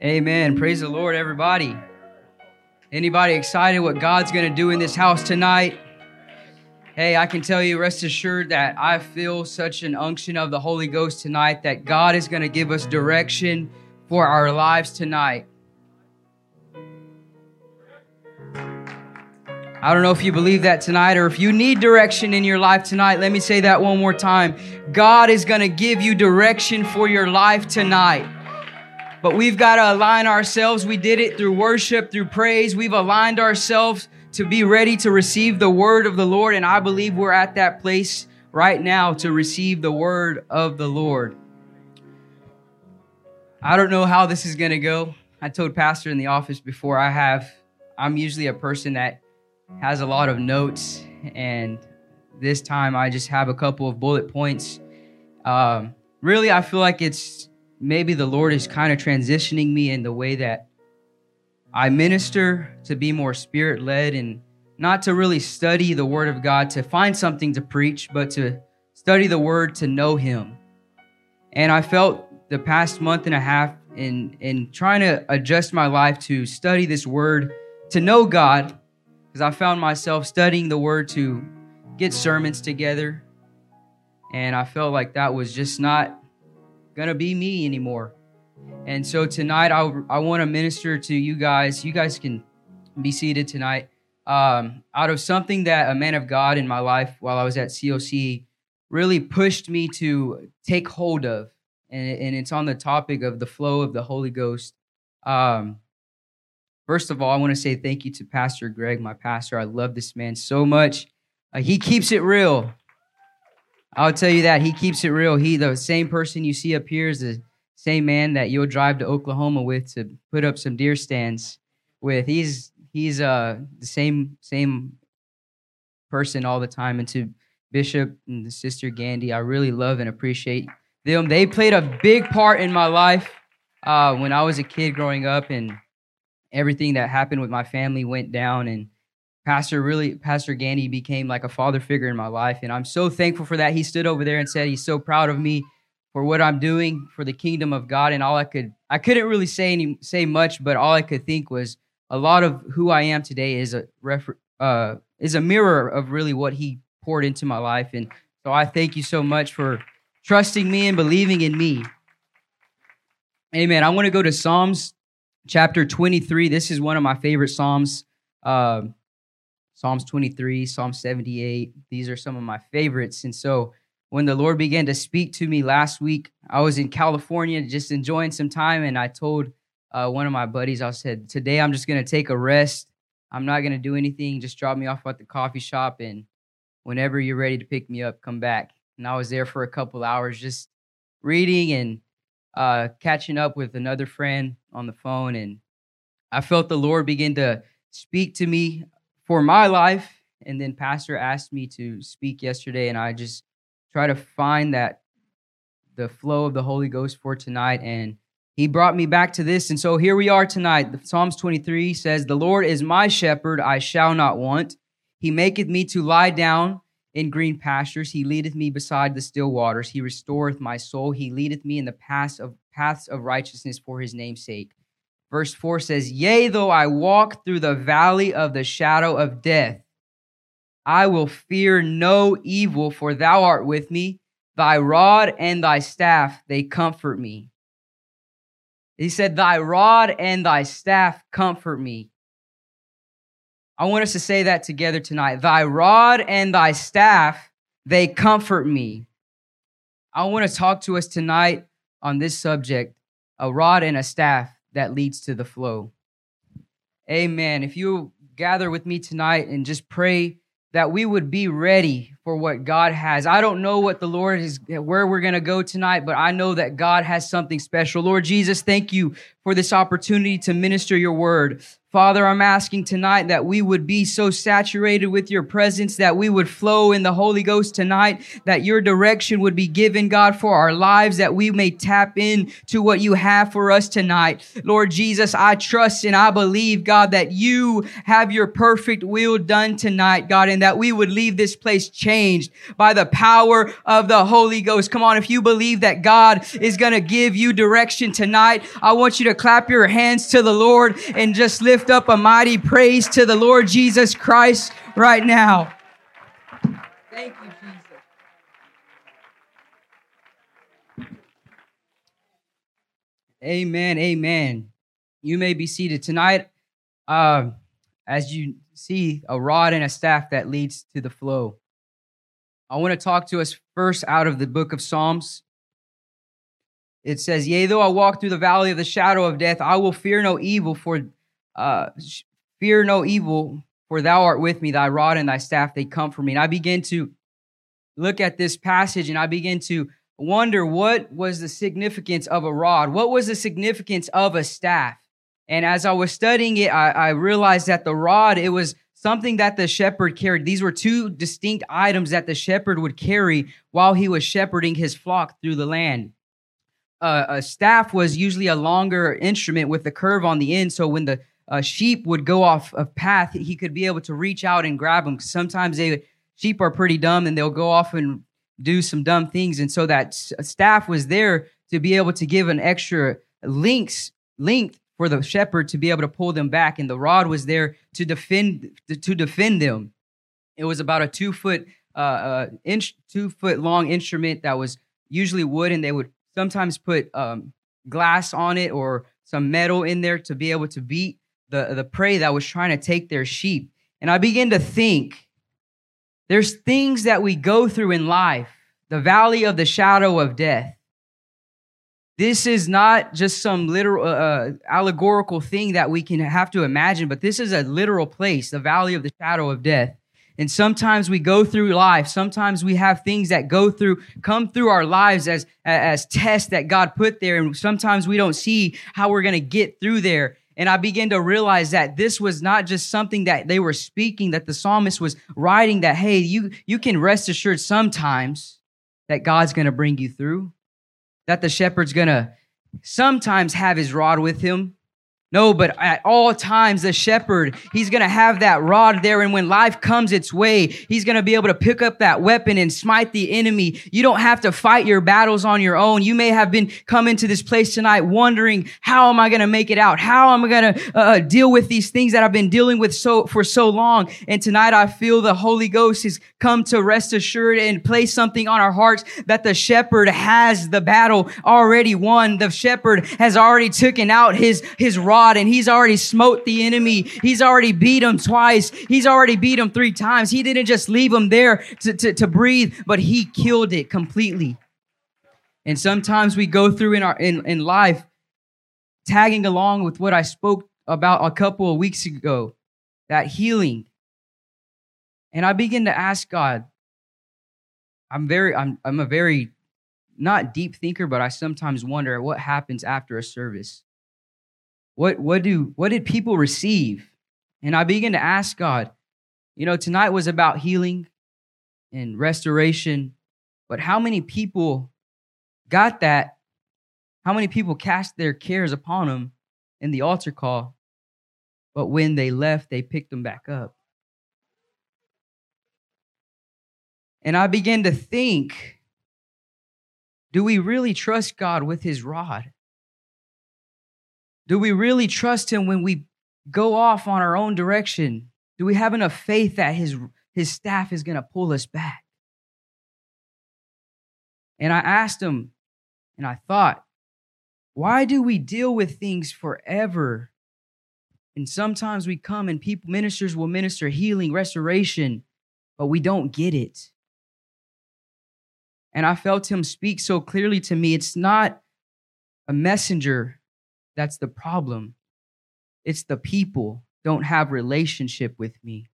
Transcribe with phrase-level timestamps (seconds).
[0.00, 0.56] Amen.
[0.56, 1.76] Praise the Lord, everybody.
[2.92, 5.76] Anybody excited what God's going to do in this house tonight?
[6.94, 10.60] Hey, I can tell you, rest assured that I feel such an unction of the
[10.60, 13.72] Holy Ghost tonight that God is going to give us direction
[14.08, 15.46] for our lives tonight.
[19.82, 22.60] I don't know if you believe that tonight or if you need direction in your
[22.60, 23.18] life tonight.
[23.18, 24.54] Let me say that one more time.
[24.92, 28.37] God is going to give you direction for your life tonight.
[29.22, 30.86] But we've got to align ourselves.
[30.86, 32.76] We did it through worship, through praise.
[32.76, 36.54] We've aligned ourselves to be ready to receive the word of the Lord.
[36.54, 40.86] And I believe we're at that place right now to receive the word of the
[40.86, 41.36] Lord.
[43.60, 45.14] I don't know how this is going to go.
[45.42, 47.50] I told Pastor in the office before I have,
[47.96, 49.20] I'm usually a person that
[49.80, 51.78] has a lot of notes, and
[52.40, 54.80] this time I just have a couple of bullet points.
[55.44, 57.48] Um, really, I feel like it's
[57.80, 60.68] maybe the Lord is kind of transitioning me in the way that
[61.72, 64.40] I minister to be more spirit led and
[64.78, 68.60] not to really study the Word of God to find something to preach, but to
[68.94, 70.56] study the Word to know Him.
[71.52, 75.86] And I felt the past month and a half in, in trying to adjust my
[75.86, 77.52] life to study this Word,
[77.90, 78.78] to know God,
[79.26, 81.44] because I found myself studying the Word to
[81.96, 83.22] get sermons together.
[84.32, 86.22] And I felt like that was just not
[86.98, 88.12] going to be me anymore.
[88.84, 91.84] And so tonight, I, I want to minister to you guys.
[91.84, 92.42] You guys can
[93.00, 93.88] be seated tonight.
[94.26, 97.56] Um, out of something that a man of God in my life while I was
[97.56, 98.46] at COC
[98.90, 101.52] really pushed me to take hold of.
[101.88, 104.74] And, and it's on the topic of the flow of the Holy Ghost.
[105.24, 105.78] Um,
[106.84, 109.58] First of all, I want to say thank you to Pastor Greg, my pastor.
[109.58, 111.06] I love this man so much.
[111.52, 112.72] Uh, he keeps it real.
[113.96, 115.36] I'll tell you that he keeps it real.
[115.36, 117.42] He, the same person you see up here, is the
[117.74, 121.58] same man that you'll drive to Oklahoma with to put up some deer stands
[122.00, 122.26] with.
[122.26, 124.92] He's he's uh the same same
[126.10, 126.98] person all the time.
[126.98, 127.28] And to
[127.70, 130.68] Bishop and the sister Gandy, I really love and appreciate
[131.04, 131.28] them.
[131.28, 133.30] They played a big part in my life
[133.84, 135.72] uh, when I was a kid growing up, and
[136.52, 138.88] everything that happened with my family went down and
[139.48, 143.08] pastor really pastor Gandy became like a father figure in my life and i'm so
[143.08, 145.64] thankful for that he stood over there and said he's so proud of me
[146.12, 149.26] for what i'm doing for the kingdom of god and all i could i couldn't
[149.26, 151.78] really say any say much but all i could think was
[152.10, 156.10] a lot of who i am today is a refer, uh, is a mirror of
[156.10, 158.12] really what he poured into my life and
[158.44, 159.82] so i thank you so much for
[160.24, 161.82] trusting me and believing in me
[163.56, 164.92] amen i want to go to psalms
[165.46, 166.50] chapter 23.
[166.50, 168.04] This is one of my favorite Psalms.
[168.42, 168.82] Uh,
[169.78, 171.72] Psalms 23, Psalm 78.
[171.88, 173.22] These are some of my favorites.
[173.22, 173.74] And so
[174.10, 177.92] when the Lord began to speak to me last week, I was in California just
[177.92, 178.82] enjoying some time.
[178.82, 179.52] And I told
[179.92, 182.90] uh, one of my buddies, I said, Today I'm just going to take a rest.
[183.30, 184.40] I'm not going to do anything.
[184.40, 186.00] Just drop me off at the coffee shop.
[186.00, 186.24] And
[186.82, 188.72] whenever you're ready to pick me up, come back.
[188.96, 190.70] And I was there for a couple hours just
[191.22, 192.00] reading and
[192.54, 195.58] uh, catching up with another friend on the phone, and
[196.32, 197.62] I felt the Lord begin to
[197.92, 198.82] speak to me
[199.28, 200.22] for my life.
[200.44, 203.44] And then Pastor asked me to speak yesterday, and I just
[203.92, 205.02] try to find that
[205.96, 207.82] the flow of the Holy Ghost for tonight.
[207.82, 208.16] And
[208.56, 209.68] he brought me back to this.
[209.68, 211.06] And so here we are tonight.
[211.06, 214.76] Psalms 23 says, The Lord is my shepherd, I shall not want.
[215.18, 216.80] He maketh me to lie down
[217.12, 218.12] in green pastures.
[218.12, 219.90] He leadeth me beside the still waters.
[219.90, 221.10] He restoreth my soul.
[221.10, 224.70] He leadeth me in the paths of paths of righteousness for his name's sake.
[225.30, 229.80] Verse 4 says, Yea, though I walk through the valley of the shadow of death,
[230.86, 234.20] I will fear no evil, for thou art with me.
[234.56, 237.50] Thy rod and thy staff, they comfort me.
[238.96, 242.10] He said, Thy rod and thy staff comfort me.
[243.76, 245.36] I want us to say that together tonight.
[245.36, 247.52] Thy rod and thy staff,
[247.86, 249.06] they comfort me.
[250.12, 251.66] I want to talk to us tonight
[252.02, 252.94] on this subject
[253.38, 255.92] a rod and a staff that leads to the flow.
[257.10, 257.62] Amen.
[257.62, 260.38] If you gather with me tonight and just pray
[260.72, 263.24] that we would be ready for what God has.
[263.24, 266.30] I don't know what the Lord is, where we're going to go tonight, but I
[266.30, 268.02] know that God has something special.
[268.02, 269.14] Lord Jesus, thank you
[269.44, 271.64] for this opportunity to minister your word.
[271.90, 276.28] Father, I'm asking tonight that we would be so saturated with your presence that we
[276.28, 280.54] would flow in the Holy Ghost tonight, that your direction would be given, God, for
[280.54, 284.46] our lives, that we may tap in to what you have for us tonight.
[284.64, 289.76] Lord Jesus, I trust and I believe, God, that you have your perfect will done
[289.76, 292.17] tonight, God, and that we would leave this place changed
[292.76, 294.90] by the power of the Holy Ghost.
[294.90, 298.92] Come on, if you believe that God is going to give you direction tonight, I
[298.92, 302.16] want you to clap your hands to the Lord and just lift lift up a
[302.16, 305.72] mighty praise to the Lord Jesus Christ right now.
[307.10, 307.50] Thank you,
[310.98, 311.18] Jesus.
[313.42, 313.98] Amen.
[313.98, 314.70] Amen.
[315.22, 316.48] You may be seated tonight.
[317.06, 317.50] Uh,
[318.06, 321.58] as you see, a rod and a staff that leads to the flow.
[322.70, 325.42] I want to talk to us first out of the book of Psalms.
[327.02, 329.76] It says, Yea, though I walk through the valley of the shadow of death, I
[329.76, 331.00] will fear no evil, for
[331.56, 331.90] uh,
[332.60, 336.22] fear no evil, for thou art with me, thy rod and thy staff, they comfort
[336.22, 336.32] me.
[336.32, 337.10] And I begin to
[337.96, 339.88] look at this passage and I begin to
[340.18, 342.92] wonder what was the significance of a rod?
[342.92, 344.96] What was the significance of a staff?
[345.48, 349.36] And as I was studying it, I, I realized that the rod, it was something
[349.36, 350.44] that the shepherd carried.
[350.44, 354.94] These were two distinct items that the shepherd would carry while he was shepherding his
[354.94, 356.12] flock through the land.
[357.00, 360.72] Uh, a staff was usually a longer instrument with a curve on the end.
[360.72, 364.14] So when the a sheep would go off a path, he could be able to
[364.14, 365.18] reach out and grab them.
[365.18, 366.02] Sometimes they
[366.36, 368.22] sheep are pretty dumb and they'll go off and
[368.60, 372.48] do some dumb things, and so that staff was there to be able to give
[372.48, 376.90] an extra links length for the shepherd to be able to pull them back, and
[376.90, 379.92] the rod was there to defend to defend them.
[380.58, 384.76] It was about a two foot uh, uh inch two foot long instrument that was
[385.08, 387.52] usually wood, and they would sometimes put um,
[387.88, 391.18] glass on it or some metal in there to be able to beat
[391.50, 393.70] the, the prey that was trying to take their sheep.
[394.00, 395.28] And I begin to think
[396.28, 398.48] there's things that we go through in life,
[398.90, 400.77] the valley of the shadow of death.
[402.18, 406.64] This is not just some literal, uh, uh, allegorical thing that we can have to
[406.64, 409.94] imagine, but this is a literal place, the valley of the shadow of death.
[410.36, 412.08] And sometimes we go through life.
[412.08, 416.66] Sometimes we have things that go through, come through our lives as, as tests that
[416.66, 417.38] God put there.
[417.38, 420.36] And sometimes we don't see how we're going to get through there.
[420.56, 424.32] And I began to realize that this was not just something that they were speaking,
[424.32, 428.58] that the psalmist was writing that, hey, you, you can rest assured sometimes
[429.08, 430.52] that God's going to bring you through,
[431.28, 432.32] that the shepherd's going to
[432.82, 434.74] sometimes have his rod with him,
[435.30, 439.20] no, but at all times, the shepherd, he's going to have that rod there.
[439.20, 442.22] And when life comes its way, he's going to be able to pick up that
[442.22, 443.78] weapon and smite the enemy.
[443.92, 446.02] You don't have to fight your battles on your own.
[446.02, 449.46] You may have been coming to this place tonight wondering, how am I going to
[449.46, 450.00] make it out?
[450.00, 452.78] How am I going to uh, uh, deal with these things that I've been dealing
[452.78, 454.10] with so, for so long?
[454.28, 458.48] And tonight I feel the Holy Ghost has come to rest assured and place something
[458.48, 462.38] on our hearts that the shepherd has the battle already won.
[462.38, 467.02] The shepherd has already taken out his, his rod and he's already smote the enemy.
[467.02, 468.70] He's already beat him twice.
[468.70, 470.30] He's already beat him three times.
[470.30, 474.56] He didn't just leave him there to, to, to breathe, but he killed it completely.
[475.66, 478.04] And sometimes we go through in our in, in life
[479.06, 482.54] tagging along with what I spoke about a couple of weeks ago,
[483.08, 483.86] that healing.
[485.32, 486.64] And I begin to ask God,
[488.10, 489.50] I'm very, I'm, I'm a very
[490.16, 493.82] not deep thinker, but I sometimes wonder what happens after a service.
[494.98, 497.12] What what do what did people receive?
[497.62, 498.90] And I began to ask God,
[499.54, 501.06] you know, tonight was about healing
[501.92, 503.14] and restoration,
[503.68, 504.90] but how many people
[505.68, 506.38] got that?
[507.24, 509.30] How many people cast their cares upon him
[509.80, 510.74] in the altar call,
[511.76, 513.76] but when they left, they picked them back up?
[517.22, 518.80] And I began to think,
[520.32, 522.50] do we really trust God with his rod?
[524.48, 526.06] Do we really trust him when we
[526.50, 528.30] go off on our own direction?
[528.56, 529.96] Do we have enough faith that his,
[530.34, 532.02] his staff is going to pull us back?
[534.58, 535.52] And I asked him,
[536.16, 536.82] and I thought,
[537.74, 540.30] why do we deal with things forever?
[541.36, 545.22] And sometimes we come and people, ministers will minister healing, restoration,
[545.76, 546.90] but we don't get it.
[548.94, 550.94] And I felt him speak so clearly to me.
[550.94, 551.60] It's not
[552.48, 553.37] a messenger
[553.98, 554.94] that's the problem.
[555.84, 558.86] It's the people don't have relationship with me.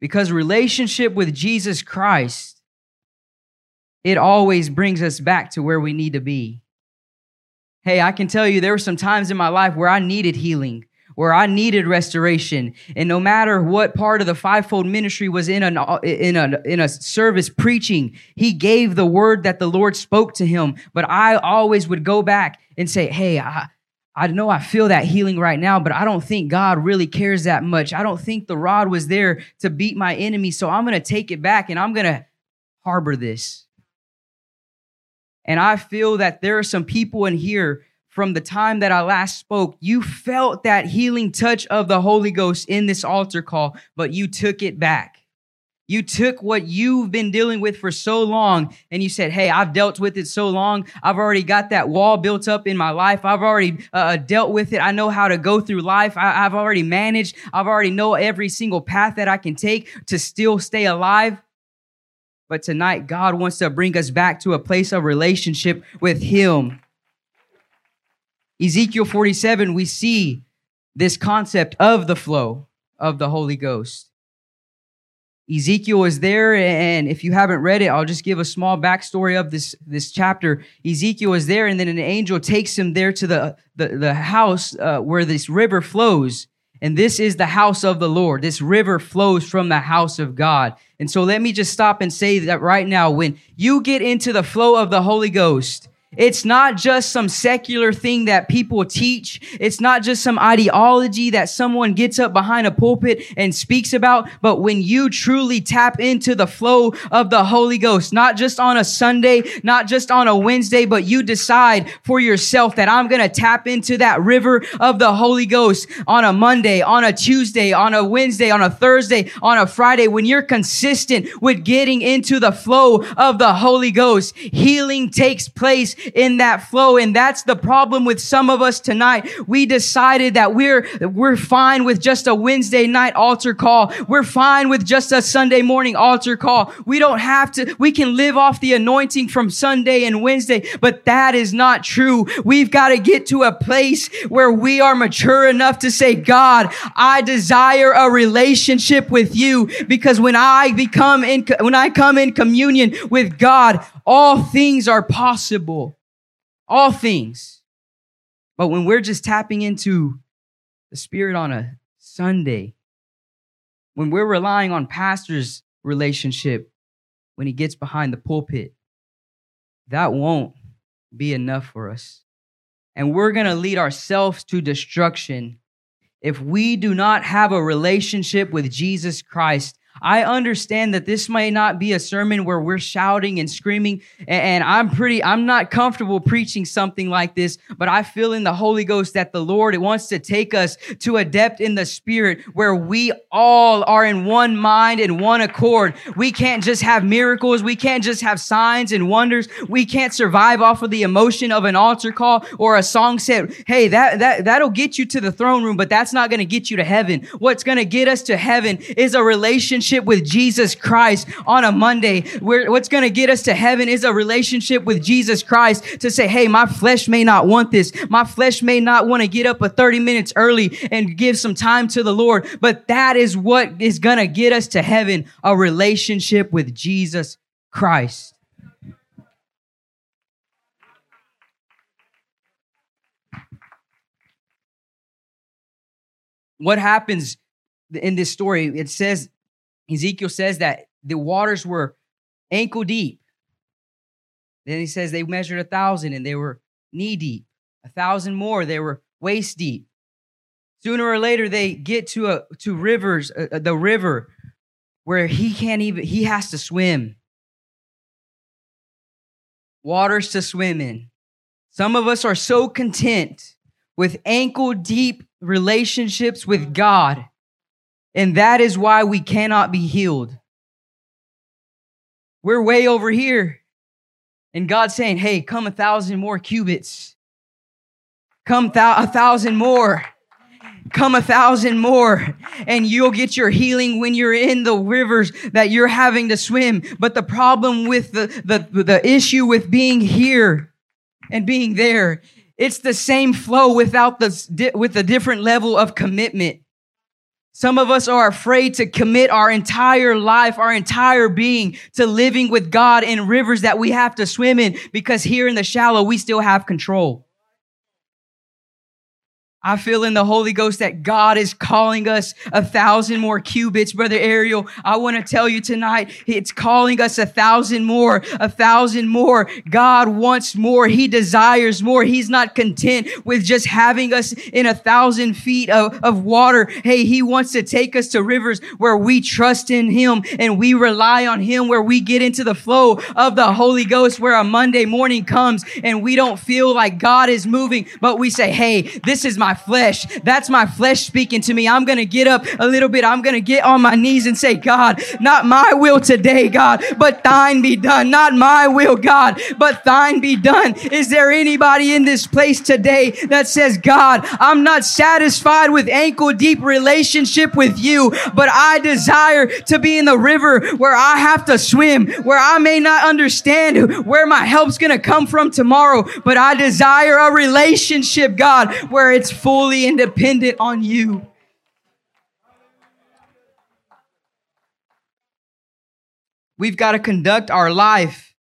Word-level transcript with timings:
Because 0.00 0.30
relationship 0.30 1.14
with 1.14 1.34
Jesus 1.34 1.80
Christ, 1.80 2.60
it 4.04 4.18
always 4.18 4.68
brings 4.68 5.00
us 5.00 5.18
back 5.18 5.52
to 5.52 5.62
where 5.62 5.80
we 5.80 5.94
need 5.94 6.12
to 6.12 6.20
be. 6.20 6.60
Hey, 7.84 8.02
I 8.02 8.12
can 8.12 8.28
tell 8.28 8.46
you 8.46 8.60
there 8.60 8.72
were 8.72 8.78
some 8.78 8.96
times 8.96 9.30
in 9.30 9.36
my 9.38 9.48
life 9.48 9.76
where 9.76 9.88
I 9.88 9.98
needed 9.98 10.36
healing, 10.36 10.84
where 11.14 11.32
I 11.32 11.46
needed 11.46 11.86
restoration. 11.86 12.74
And 12.96 13.08
no 13.08 13.18
matter 13.18 13.62
what 13.62 13.94
part 13.94 14.20
of 14.20 14.26
the 14.26 14.34
fivefold 14.34 14.84
ministry 14.84 15.30
was 15.30 15.48
in 15.48 15.62
a, 15.62 16.00
in 16.02 16.36
a, 16.36 16.60
in 16.66 16.80
a 16.80 16.88
service 16.88 17.48
preaching, 17.48 18.14
he 18.36 18.52
gave 18.52 18.94
the 18.94 19.06
word 19.06 19.42
that 19.44 19.58
the 19.58 19.70
Lord 19.70 19.96
spoke 19.96 20.34
to 20.34 20.46
him. 20.46 20.74
But 20.92 21.08
I 21.08 21.36
always 21.36 21.88
would 21.88 22.04
go 22.04 22.20
back 22.20 22.60
and 22.76 22.88
say, 22.88 23.08
Hey, 23.08 23.38
I, 23.38 23.68
I 24.16 24.28
know 24.28 24.48
I 24.48 24.60
feel 24.60 24.88
that 24.88 25.04
healing 25.04 25.38
right 25.38 25.58
now, 25.58 25.80
but 25.80 25.92
I 25.92 26.04
don't 26.04 26.22
think 26.22 26.50
God 26.50 26.78
really 26.78 27.06
cares 27.06 27.44
that 27.44 27.64
much. 27.64 27.92
I 27.92 28.02
don't 28.02 28.20
think 28.20 28.46
the 28.46 28.56
rod 28.56 28.88
was 28.88 29.08
there 29.08 29.42
to 29.58 29.70
beat 29.70 29.96
my 29.96 30.14
enemy. 30.14 30.52
So 30.52 30.70
I'm 30.70 30.84
going 30.84 30.94
to 30.94 31.00
take 31.00 31.30
it 31.30 31.42
back 31.42 31.68
and 31.68 31.78
I'm 31.78 31.92
going 31.92 32.06
to 32.06 32.24
harbor 32.84 33.16
this. 33.16 33.66
And 35.44 35.58
I 35.58 35.76
feel 35.76 36.18
that 36.18 36.42
there 36.42 36.58
are 36.58 36.62
some 36.62 36.84
people 36.84 37.26
in 37.26 37.36
here 37.36 37.84
from 38.14 38.32
the 38.32 38.40
time 38.40 38.78
that 38.78 38.92
I 38.92 39.02
last 39.02 39.40
spoke, 39.40 39.76
you 39.80 40.00
felt 40.00 40.62
that 40.62 40.86
healing 40.86 41.32
touch 41.32 41.66
of 41.66 41.88
the 41.88 42.00
Holy 42.00 42.30
Ghost 42.30 42.68
in 42.68 42.86
this 42.86 43.02
altar 43.02 43.42
call, 43.42 43.76
but 43.96 44.12
you 44.12 44.28
took 44.28 44.62
it 44.62 44.78
back. 44.78 45.23
You 45.86 46.02
took 46.02 46.42
what 46.42 46.66
you've 46.66 47.10
been 47.10 47.30
dealing 47.30 47.60
with 47.60 47.76
for 47.76 47.90
so 47.90 48.22
long 48.22 48.74
and 48.90 49.02
you 49.02 49.10
said, 49.10 49.32
Hey, 49.32 49.50
I've 49.50 49.74
dealt 49.74 50.00
with 50.00 50.16
it 50.16 50.26
so 50.26 50.48
long. 50.48 50.86
I've 51.02 51.18
already 51.18 51.42
got 51.42 51.70
that 51.70 51.90
wall 51.90 52.16
built 52.16 52.48
up 52.48 52.66
in 52.66 52.76
my 52.76 52.90
life. 52.90 53.24
I've 53.24 53.42
already 53.42 53.78
uh, 53.92 54.16
dealt 54.16 54.50
with 54.50 54.72
it. 54.72 54.78
I 54.78 54.92
know 54.92 55.10
how 55.10 55.28
to 55.28 55.36
go 55.36 55.60
through 55.60 55.80
life. 55.80 56.16
I, 56.16 56.32
have 56.32 56.54
already 56.54 56.82
managed. 56.82 57.36
I've 57.52 57.66
already 57.66 57.90
know 57.90 58.14
every 58.14 58.48
single 58.48 58.80
path 58.80 59.16
that 59.16 59.28
I 59.28 59.36
can 59.36 59.56
take 59.56 60.06
to 60.06 60.18
still 60.18 60.58
stay 60.58 60.86
alive. 60.86 61.42
But 62.48 62.62
tonight, 62.62 63.06
God 63.06 63.34
wants 63.34 63.58
to 63.58 63.68
bring 63.68 63.96
us 63.96 64.10
back 64.10 64.40
to 64.40 64.54
a 64.54 64.58
place 64.58 64.92
of 64.92 65.04
relationship 65.04 65.82
with 66.00 66.22
Him. 66.22 66.80
Ezekiel 68.62 69.04
47, 69.04 69.74
we 69.74 69.84
see 69.84 70.44
this 70.94 71.16
concept 71.16 71.74
of 71.80 72.06
the 72.06 72.16
flow 72.16 72.68
of 72.98 73.18
the 73.18 73.28
Holy 73.28 73.56
Ghost. 73.56 74.10
Ezekiel 75.52 76.04
is 76.04 76.20
there, 76.20 76.54
and 76.54 77.06
if 77.06 77.22
you 77.22 77.32
haven't 77.32 77.60
read 77.60 77.82
it, 77.82 77.88
I'll 77.88 78.06
just 78.06 78.24
give 78.24 78.38
a 78.38 78.44
small 78.44 78.78
backstory 78.78 79.38
of 79.38 79.50
this, 79.50 79.74
this 79.86 80.10
chapter. 80.10 80.64
Ezekiel 80.86 81.34
is 81.34 81.46
there, 81.46 81.66
and 81.66 81.78
then 81.78 81.88
an 81.88 81.98
angel 81.98 82.40
takes 82.40 82.78
him 82.78 82.94
there 82.94 83.12
to 83.12 83.26
the, 83.26 83.56
the, 83.76 83.88
the 83.88 84.14
house 84.14 84.74
uh, 84.76 85.00
where 85.00 85.26
this 85.26 85.50
river 85.50 85.82
flows. 85.82 86.46
And 86.80 86.98
this 86.98 87.20
is 87.20 87.36
the 87.36 87.46
house 87.46 87.84
of 87.84 87.98
the 87.98 88.08
Lord. 88.08 88.42
This 88.42 88.60
river 88.60 88.98
flows 88.98 89.48
from 89.48 89.68
the 89.68 89.80
house 89.80 90.18
of 90.18 90.34
God. 90.34 90.74
And 90.98 91.10
so 91.10 91.22
let 91.22 91.40
me 91.40 91.52
just 91.52 91.72
stop 91.72 92.00
and 92.00 92.12
say 92.12 92.40
that 92.40 92.60
right 92.60 92.86
now, 92.86 93.10
when 93.10 93.38
you 93.56 93.80
get 93.80 94.02
into 94.02 94.32
the 94.32 94.42
flow 94.42 94.80
of 94.82 94.90
the 94.90 95.02
Holy 95.02 95.30
Ghost, 95.30 95.88
it's 96.16 96.44
not 96.44 96.76
just 96.76 97.12
some 97.12 97.28
secular 97.28 97.92
thing 97.92 98.26
that 98.26 98.48
people 98.48 98.84
teach. 98.84 99.40
It's 99.60 99.80
not 99.80 100.02
just 100.02 100.22
some 100.22 100.38
ideology 100.38 101.30
that 101.30 101.48
someone 101.48 101.94
gets 101.94 102.18
up 102.18 102.32
behind 102.32 102.66
a 102.66 102.70
pulpit 102.70 103.22
and 103.36 103.54
speaks 103.54 103.92
about. 103.92 104.28
But 104.40 104.60
when 104.60 104.82
you 104.82 105.10
truly 105.10 105.60
tap 105.60 106.00
into 106.00 106.34
the 106.34 106.46
flow 106.46 106.94
of 107.10 107.30
the 107.30 107.44
Holy 107.44 107.78
Ghost, 107.78 108.12
not 108.12 108.36
just 108.36 108.60
on 108.60 108.76
a 108.76 108.84
Sunday, 108.84 109.42
not 109.62 109.86
just 109.86 110.10
on 110.10 110.28
a 110.28 110.36
Wednesday, 110.36 110.84
but 110.84 111.04
you 111.04 111.22
decide 111.22 111.90
for 112.02 112.20
yourself 112.20 112.76
that 112.76 112.88
I'm 112.88 113.08
going 113.08 113.22
to 113.22 113.28
tap 113.28 113.66
into 113.66 113.98
that 113.98 114.20
river 114.20 114.62
of 114.80 114.98
the 114.98 115.14
Holy 115.14 115.46
Ghost 115.46 115.88
on 116.06 116.24
a 116.24 116.32
Monday, 116.32 116.82
on 116.82 117.04
a 117.04 117.12
Tuesday, 117.12 117.72
on 117.72 117.94
a 117.94 118.04
Wednesday, 118.04 118.50
on 118.50 118.62
a 118.62 118.70
Thursday, 118.70 119.30
on 119.42 119.58
a 119.58 119.66
Friday. 119.66 120.08
When 120.08 120.24
you're 120.24 120.42
consistent 120.42 121.28
with 121.40 121.64
getting 121.64 122.02
into 122.02 122.38
the 122.40 122.52
flow 122.52 123.02
of 123.16 123.38
the 123.38 123.54
Holy 123.54 123.90
Ghost, 123.90 124.36
healing 124.36 125.10
takes 125.10 125.48
place 125.48 125.94
in 126.14 126.38
that 126.38 126.68
flow. 126.68 126.96
And 126.96 127.14
that's 127.14 127.42
the 127.44 127.56
problem 127.56 128.04
with 128.04 128.20
some 128.20 128.50
of 128.50 128.60
us 128.60 128.80
tonight. 128.80 129.28
We 129.46 129.66
decided 129.66 130.34
that 130.34 130.54
we're, 130.54 130.86
we're 131.00 131.36
fine 131.36 131.84
with 131.84 132.00
just 132.00 132.26
a 132.26 132.34
Wednesday 132.34 132.86
night 132.86 133.14
altar 133.14 133.54
call. 133.54 133.92
We're 134.08 134.22
fine 134.22 134.68
with 134.68 134.84
just 134.84 135.12
a 135.12 135.22
Sunday 135.22 135.62
morning 135.62 135.96
altar 135.96 136.36
call. 136.36 136.72
We 136.84 136.98
don't 136.98 137.18
have 137.18 137.52
to, 137.52 137.74
we 137.78 137.92
can 137.92 138.16
live 138.16 138.36
off 138.36 138.60
the 138.60 138.74
anointing 138.74 139.28
from 139.28 139.50
Sunday 139.50 140.04
and 140.04 140.22
Wednesday, 140.22 140.66
but 140.80 141.04
that 141.04 141.34
is 141.34 141.54
not 141.54 141.84
true. 141.84 142.26
We've 142.44 142.70
got 142.70 142.88
to 142.88 142.98
get 142.98 143.26
to 143.26 143.42
a 143.42 143.52
place 143.52 144.08
where 144.28 144.50
we 144.50 144.80
are 144.80 144.94
mature 144.94 145.48
enough 145.48 145.78
to 145.80 145.90
say, 145.90 146.14
God, 146.14 146.72
I 146.96 147.22
desire 147.22 147.92
a 147.92 148.10
relationship 148.10 149.10
with 149.10 149.34
you 149.34 149.68
because 149.86 150.20
when 150.20 150.36
I 150.36 150.72
become 150.72 151.24
in, 151.24 151.46
when 151.60 151.74
I 151.74 151.90
come 151.90 152.18
in 152.18 152.32
communion 152.32 152.94
with 153.10 153.38
God, 153.38 153.84
all 154.06 154.42
things 154.42 154.88
are 154.88 155.02
possible 155.02 155.98
all 156.68 156.92
things. 156.92 157.62
But 158.56 158.68
when 158.68 158.84
we're 158.84 159.00
just 159.00 159.24
tapping 159.24 159.62
into 159.62 160.18
the 160.90 160.96
Spirit 160.96 161.36
on 161.36 161.52
a 161.52 161.78
Sunday, 161.98 162.74
when 163.94 164.10
we're 164.10 164.26
relying 164.26 164.72
on 164.72 164.86
pastor's 164.86 165.62
relationship 165.82 166.70
when 167.36 167.46
he 167.46 167.52
gets 167.52 167.74
behind 167.74 168.12
the 168.12 168.18
pulpit, 168.18 168.74
that 169.88 170.12
won't 170.12 170.54
be 171.14 171.34
enough 171.34 171.66
for 171.66 171.90
us. 171.90 172.22
And 172.96 173.12
we're 173.12 173.32
going 173.32 173.46
to 173.46 173.54
lead 173.54 173.76
ourselves 173.76 174.44
to 174.44 174.60
destruction 174.60 175.58
if 176.20 176.40
we 176.40 176.76
do 176.76 176.94
not 176.94 177.24
have 177.24 177.52
a 177.52 177.62
relationship 177.62 178.50
with 178.50 178.70
Jesus 178.70 179.20
Christ 179.20 179.78
I 180.02 180.24
understand 180.24 180.92
that 180.94 181.06
this 181.06 181.28
may 181.28 181.50
not 181.50 181.78
be 181.78 181.92
a 181.92 182.00
sermon 182.00 182.44
where 182.44 182.60
we're 182.60 182.78
shouting 182.78 183.38
and 183.38 183.48
screaming, 183.48 184.02
and 184.26 184.64
I'm 184.64 184.90
pretty, 184.90 185.22
I'm 185.22 185.46
not 185.46 185.70
comfortable 185.70 186.20
preaching 186.20 186.64
something 186.64 187.08
like 187.08 187.34
this, 187.34 187.58
but 187.78 187.88
I 187.88 188.02
feel 188.02 188.32
in 188.32 188.44
the 188.44 188.52
Holy 188.52 188.84
Ghost 188.84 189.14
that 189.14 189.32
the 189.32 189.42
Lord 189.42 189.76
wants 189.76 190.08
to 190.08 190.18
take 190.18 190.52
us 190.52 190.76
to 191.00 191.16
a 191.16 191.24
depth 191.24 191.60
in 191.60 191.74
the 191.74 191.86
Spirit 191.86 192.40
where 192.54 192.74
we 192.74 193.12
all 193.30 193.84
are 193.86 194.04
in 194.04 194.24
one 194.24 194.56
mind 194.56 195.00
and 195.00 195.20
one 195.20 195.40
accord. 195.40 195.94
We 196.16 196.32
can't 196.32 196.62
just 196.62 196.82
have 196.82 197.04
miracles. 197.04 197.62
We 197.62 197.76
can't 197.76 198.02
just 198.02 198.20
have 198.22 198.40
signs 198.40 198.92
and 198.92 199.08
wonders. 199.08 199.48
We 199.68 199.86
can't 199.86 200.12
survive 200.12 200.60
off 200.60 200.82
of 200.82 200.90
the 200.90 201.02
emotion 201.02 201.52
of 201.52 201.64
an 201.64 201.76
altar 201.76 202.12
call 202.12 202.44
or 202.58 202.76
a 202.76 202.82
song 202.82 203.18
set. 203.18 203.52
Hey, 203.66 203.88
that, 203.88 204.18
that, 204.18 204.44
that'll 204.44 204.70
get 204.70 204.98
you 204.98 205.06
to 205.06 205.20
the 205.20 205.32
throne 205.32 205.62
room, 205.62 205.76
but 205.76 205.88
that's 205.88 206.12
not 206.12 206.30
going 206.30 206.38
to 206.38 206.44
get 206.44 206.70
you 206.70 206.76
to 206.76 206.84
heaven. 206.84 207.26
What's 207.38 207.62
going 207.64 207.78
to 207.78 207.84
get 207.84 208.08
us 208.08 208.22
to 208.22 208.36
heaven 208.36 208.78
is 208.96 209.14
a 209.14 209.22
relationship 209.22 209.83
relationship 209.84 210.04
with 210.04 210.24
Jesus 210.24 210.74
Christ 210.74 211.28
on 211.46 211.64
a 211.64 211.70
Monday. 211.70 212.22
Where 212.38 212.70
what's 212.70 212.88
going 212.88 213.02
to 213.02 213.10
get 213.10 213.28
us 213.28 213.42
to 213.42 213.54
heaven 213.54 213.88
is 213.88 214.02
a 214.02 214.14
relationship 214.14 214.84
with 214.84 215.02
Jesus 215.02 215.42
Christ 215.42 216.00
to 216.00 216.10
say, 216.10 216.26
Hey, 216.26 216.48
my 216.48 216.66
flesh 216.66 217.06
may 217.06 217.22
not 217.22 217.46
want 217.46 217.70
this. 217.70 217.92
My 218.08 218.24
flesh 218.24 218.62
may 218.62 218.80
not 218.80 219.06
want 219.06 219.22
to 219.22 219.28
get 219.28 219.46
up 219.46 219.60
a 219.60 219.68
30 219.68 220.00
minutes 220.00 220.32
early 220.36 220.78
and 220.90 221.18
give 221.18 221.36
some 221.38 221.54
time 221.54 221.88
to 221.88 222.02
the 222.02 222.14
Lord, 222.14 222.46
but 222.60 222.88
that 222.88 223.16
is 223.16 223.36
what 223.36 223.72
is 223.78 223.98
going 223.98 224.16
to 224.16 224.26
get 224.26 224.52
us 224.52 224.68
to 224.68 224.80
heaven, 224.80 225.26
a 225.42 225.54
relationship 225.54 226.50
with 226.50 226.74
Jesus 226.74 227.36
Christ. 227.70 228.34
What 236.56 236.78
happens 236.78 237.36
in 237.92 238.14
this 238.14 238.30
story? 238.30 238.66
It 238.66 238.88
says 238.88 239.28
Ezekiel 239.90 240.28
says 240.28 240.58
that 240.58 240.86
the 241.02 241.18
waters 241.18 241.66
were 241.66 241.96
ankle 242.50 242.84
deep. 242.84 243.20
Then 244.66 244.78
he 244.78 244.86
says 244.86 245.12
they 245.12 245.22
measured 245.22 245.60
a 245.60 245.64
thousand 245.64 246.14
and 246.14 246.24
they 246.24 246.34
were 246.34 246.60
knee 246.92 247.16
deep. 247.16 247.44
A 247.84 247.88
thousand 247.90 248.34
more, 248.34 248.64
they 248.64 248.80
were 248.80 249.02
waist 249.20 249.58
deep. 249.58 249.86
Sooner 250.82 251.04
or 251.04 251.18
later, 251.18 251.48
they 251.48 251.74
get 251.74 252.06
to 252.08 252.28
a 252.28 252.42
to 252.58 252.74
rivers, 252.74 253.30
uh, 253.30 253.48
uh, 253.52 253.58
the 253.58 253.76
river, 253.76 254.30
where 255.04 255.26
he 255.26 255.52
can't 255.52 255.82
even. 255.82 256.04
He 256.04 256.24
has 256.24 256.50
to 256.50 256.58
swim. 256.58 257.16
Waters 259.82 260.30
to 260.32 260.42
swim 260.42 260.80
in. 260.80 261.10
Some 261.70 261.96
of 261.96 262.06
us 262.06 262.24
are 262.24 262.34
so 262.34 262.68
content 262.68 263.56
with 263.96 264.20
ankle 264.24 264.72
deep 264.72 265.24
relationships 265.40 266.46
with 266.46 266.72
God 266.72 267.26
and 268.14 268.36
that 268.36 268.60
is 268.60 268.78
why 268.78 269.04
we 269.04 269.20
cannot 269.20 269.72
be 269.72 269.86
healed. 269.86 270.36
We're 272.42 272.62
way 272.62 272.86
over 272.86 273.10
here. 273.10 273.60
And 274.52 274.68
God's 274.68 274.94
saying, 274.94 275.16
hey, 275.16 275.40
come 275.40 275.66
a 275.66 275.70
thousand 275.70 276.20
more 276.20 276.38
cubits. 276.38 277.16
Come 278.46 278.70
th- 278.70 278.98
a 278.98 279.06
thousand 279.06 279.56
more. 279.56 280.04
Come 280.92 281.14
a 281.14 281.22
thousand 281.22 281.78
more. 281.78 282.36
And 282.66 282.86
you'll 282.86 283.10
get 283.10 283.36
your 283.36 283.50
healing 283.50 283.98
when 283.98 284.14
you're 284.14 284.34
in 284.34 284.62
the 284.62 284.76
rivers 284.76 285.32
that 285.52 285.70
you're 285.70 285.88
having 285.88 286.28
to 286.28 286.36
swim. 286.36 286.82
But 286.98 287.14
the 287.14 287.22
problem 287.22 287.86
with 287.86 288.12
the, 288.12 288.26
the, 288.44 288.82
the 288.82 289.04
issue 289.04 289.46
with 289.46 289.70
being 289.70 290.00
here 290.00 290.72
and 291.32 291.46
being 291.46 291.74
there, 291.74 292.22
it's 292.58 292.78
the 292.78 292.94
same 292.94 293.32
flow 293.32 293.74
without 293.74 294.20
the, 294.20 294.70
with 294.74 294.96
a 294.96 295.02
different 295.02 295.42
level 295.42 295.76
of 295.76 295.94
commitment. 295.94 296.60
Some 297.56 297.78
of 297.78 297.88
us 297.88 298.08
are 298.08 298.26
afraid 298.26 298.74
to 298.74 298.86
commit 298.86 299.30
our 299.30 299.48
entire 299.48 300.16
life, 300.18 300.58
our 300.58 300.74
entire 300.74 301.28
being 301.28 301.78
to 301.92 302.04
living 302.04 302.50
with 302.50 302.68
God 302.68 303.04
in 303.04 303.28
rivers 303.28 303.60
that 303.60 303.78
we 303.78 303.92
have 303.92 304.16
to 304.16 304.26
swim 304.26 304.58
in 304.58 304.76
because 304.90 305.22
here 305.22 305.46
in 305.46 305.54
the 305.54 305.62
shallow, 305.62 306.02
we 306.02 306.18
still 306.18 306.40
have 306.40 306.66
control. 306.66 307.28
I 309.66 309.78
feel 309.78 310.04
in 310.04 310.12
the 310.12 310.26
Holy 310.26 310.52
Ghost 310.52 310.80
that 310.80 311.02
God 311.02 311.38
is 311.38 311.54
calling 311.54 312.06
us 312.06 312.34
a 312.52 312.62
thousand 312.62 313.20
more 313.20 313.40
cubits, 313.40 313.94
Brother 313.94 314.18
Ariel. 314.18 314.66
I 314.84 314.98
want 314.98 315.16
to 315.16 315.22
tell 315.22 315.48
you 315.48 315.62
tonight, 315.62 316.10
it's 316.26 316.52
calling 316.52 317.00
us 317.00 317.16
a 317.16 317.24
thousand 317.24 317.84
more, 317.84 318.22
a 318.38 318.50
thousand 318.50 319.08
more. 319.08 319.48
God 319.70 320.08
wants 320.08 320.54
more. 320.54 320.86
He 320.86 321.08
desires 321.08 321.82
more. 321.82 322.04
He's 322.04 322.28
not 322.28 322.54
content 322.54 323.08
with 323.24 323.42
just 323.42 323.64
having 323.66 324.12
us 324.12 324.34
in 324.52 324.66
a 324.66 324.74
thousand 324.74 325.32
feet 325.32 325.70
of, 325.70 325.98
of 326.04 326.22
water. 326.24 326.66
Hey, 326.66 327.06
He 327.06 327.22
wants 327.22 327.52
to 327.52 327.62
take 327.62 327.96
us 327.96 328.08
to 328.08 328.22
rivers 328.22 328.60
where 328.76 328.98
we 328.98 329.22
trust 329.22 329.70
in 329.70 329.90
Him 329.90 330.24
and 330.38 330.58
we 330.58 330.74
rely 330.74 331.26
on 331.26 331.40
Him, 331.40 331.68
where 331.68 331.82
we 331.82 332.02
get 332.02 332.20
into 332.20 332.44
the 332.44 332.54
flow 332.54 333.00
of 333.16 333.34
the 333.34 333.54
Holy 333.54 333.86
Ghost, 333.86 334.20
where 334.20 334.38
a 334.38 334.44
Monday 334.44 334.84
morning 334.84 335.24
comes 335.24 335.64
and 335.82 336.02
we 336.02 336.16
don't 336.16 336.38
feel 336.38 336.74
like 336.74 336.98
God 336.98 337.30
is 337.30 337.46
moving, 337.46 337.86
but 338.02 338.18
we 338.18 338.28
say, 338.28 338.52
Hey, 338.52 338.82
this 339.04 339.24
is 339.24 339.38
my 339.38 339.53
flesh. 339.54 340.06
That's 340.20 340.48
my 340.48 340.66
flesh 340.66 341.06
speaking 341.06 341.40
to 341.42 341.54
me. 341.54 341.68
I'm 341.68 341.84
going 341.84 341.98
to 341.98 342.06
get 342.06 342.26
up 342.26 342.44
a 342.58 342.66
little 342.66 342.88
bit. 342.88 343.04
I'm 343.04 343.22
going 343.22 343.34
to 343.34 343.40
get 343.40 343.64
on 343.64 343.82
my 343.82 343.94
knees 343.94 344.26
and 344.26 344.36
say, 344.36 344.54
God, 344.54 345.02
not 345.20 345.46
my 345.46 345.72
will 345.72 346.00
today, 346.00 346.48
God, 346.48 346.84
but 346.98 347.22
thine 347.24 347.62
be 347.62 347.76
done. 347.76 348.10
Not 348.10 348.34
my 348.34 348.66
will, 348.68 348.96
God, 348.96 349.40
but 349.58 349.84
thine 349.84 350.20
be 350.20 350.36
done. 350.36 350.74
Is 350.92 351.10
there 351.10 351.30
anybody 351.30 351.94
in 351.94 352.04
this 352.04 352.26
place 352.26 352.60
today 352.60 353.12
that 353.28 353.48
says, 353.48 353.78
God, 353.78 354.20
I'm 354.40 354.62
not 354.62 354.84
satisfied 354.84 355.70
with 355.70 355.88
ankle 355.88 356.32
deep 356.32 356.60
relationship 356.62 357.54
with 357.54 357.78
you, 357.78 358.10
but 358.34 358.48
I 358.50 358.78
desire 358.80 359.46
to 359.46 359.78
be 359.78 359.98
in 359.98 360.04
the 360.04 360.18
river 360.18 360.66
where 360.76 360.94
I 360.94 361.16
have 361.18 361.44
to 361.46 361.58
swim, 361.58 362.12
where 362.24 362.38
I 362.38 362.58
may 362.58 362.80
not 362.80 363.04
understand 363.04 364.06
where 364.06 364.26
my 364.26 364.44
help's 364.44 364.78
going 364.78 364.90
to 364.90 364.98
come 364.98 365.26
from 365.26 365.50
tomorrow, 365.50 366.04
but 366.24 366.36
I 366.36 366.54
desire 366.54 367.18
a 367.18 367.32
relationship, 367.32 368.36
God, 368.36 368.74
where 368.90 369.12
it's 369.12 369.30
fully 369.44 369.86
independent 369.86 370.56
on 370.58 370.82
you. 370.82 371.26
We've 376.56 376.78
got 376.78 376.92
to 376.92 376.98
conduct 376.98 377.50
our 377.50 377.70
life 377.70 378.34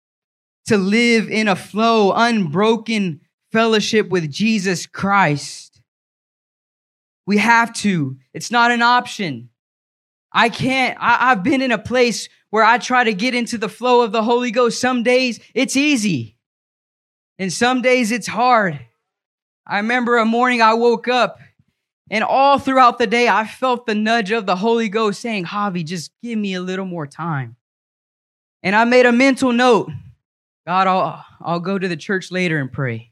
to 0.67 0.77
live 0.77 1.27
in 1.27 1.48
a 1.48 1.55
flow, 1.55 2.12
unbroken 2.12 3.22
fellowship 3.51 4.10
with 4.10 4.29
Jesus 4.29 4.86
Christ. 4.86 5.81
We 7.25 7.39
have 7.39 7.74
to. 7.77 8.17
It's 8.36 8.51
not 8.51 8.70
an 8.70 8.84
option. 8.84 9.50
I 10.31 10.50
can't. 10.50 11.00
I, 11.01 11.29
have 11.29 11.41
been 11.41 11.63
in 11.63 11.72
a 11.72 11.79
place 11.79 12.29
where 12.51 12.63
I 12.63 12.77
try 12.77 13.05
to 13.05 13.13
get 13.13 13.34
into 13.34 13.58
the 13.58 13.70
flow 13.70 14.03
of 14.03 14.12
the 14.12 14.22
Holy 14.22 14.51
Ghost. 14.51 14.79
Some 14.79 15.01
days 15.01 15.39
it's 15.55 15.75
easy, 15.75 16.38
and 17.39 17.51
some 17.51 17.81
days 17.81 18.12
it's 18.12 18.27
hard. 18.27 18.79
I 19.71 19.77
remember 19.77 20.17
a 20.17 20.25
morning 20.25 20.61
I 20.61 20.73
woke 20.73 21.07
up 21.07 21.39
and 22.09 22.25
all 22.25 22.59
throughout 22.59 22.97
the 22.97 23.07
day 23.07 23.29
I 23.29 23.47
felt 23.47 23.85
the 23.85 23.95
nudge 23.95 24.31
of 24.31 24.45
the 24.45 24.57
Holy 24.57 24.89
Ghost 24.89 25.21
saying, 25.21 25.45
Javi, 25.45 25.85
just 25.85 26.11
give 26.21 26.37
me 26.37 26.55
a 26.55 26.61
little 26.61 26.83
more 26.85 27.07
time. 27.07 27.55
And 28.63 28.75
I 28.75 28.83
made 28.83 29.05
a 29.05 29.13
mental 29.13 29.53
note 29.53 29.89
God, 30.67 30.87
I'll, 30.87 31.25
I'll 31.39 31.59
go 31.61 31.79
to 31.79 31.87
the 31.87 31.95
church 31.95 32.31
later 32.31 32.59
and 32.59 32.71
pray. 32.71 33.11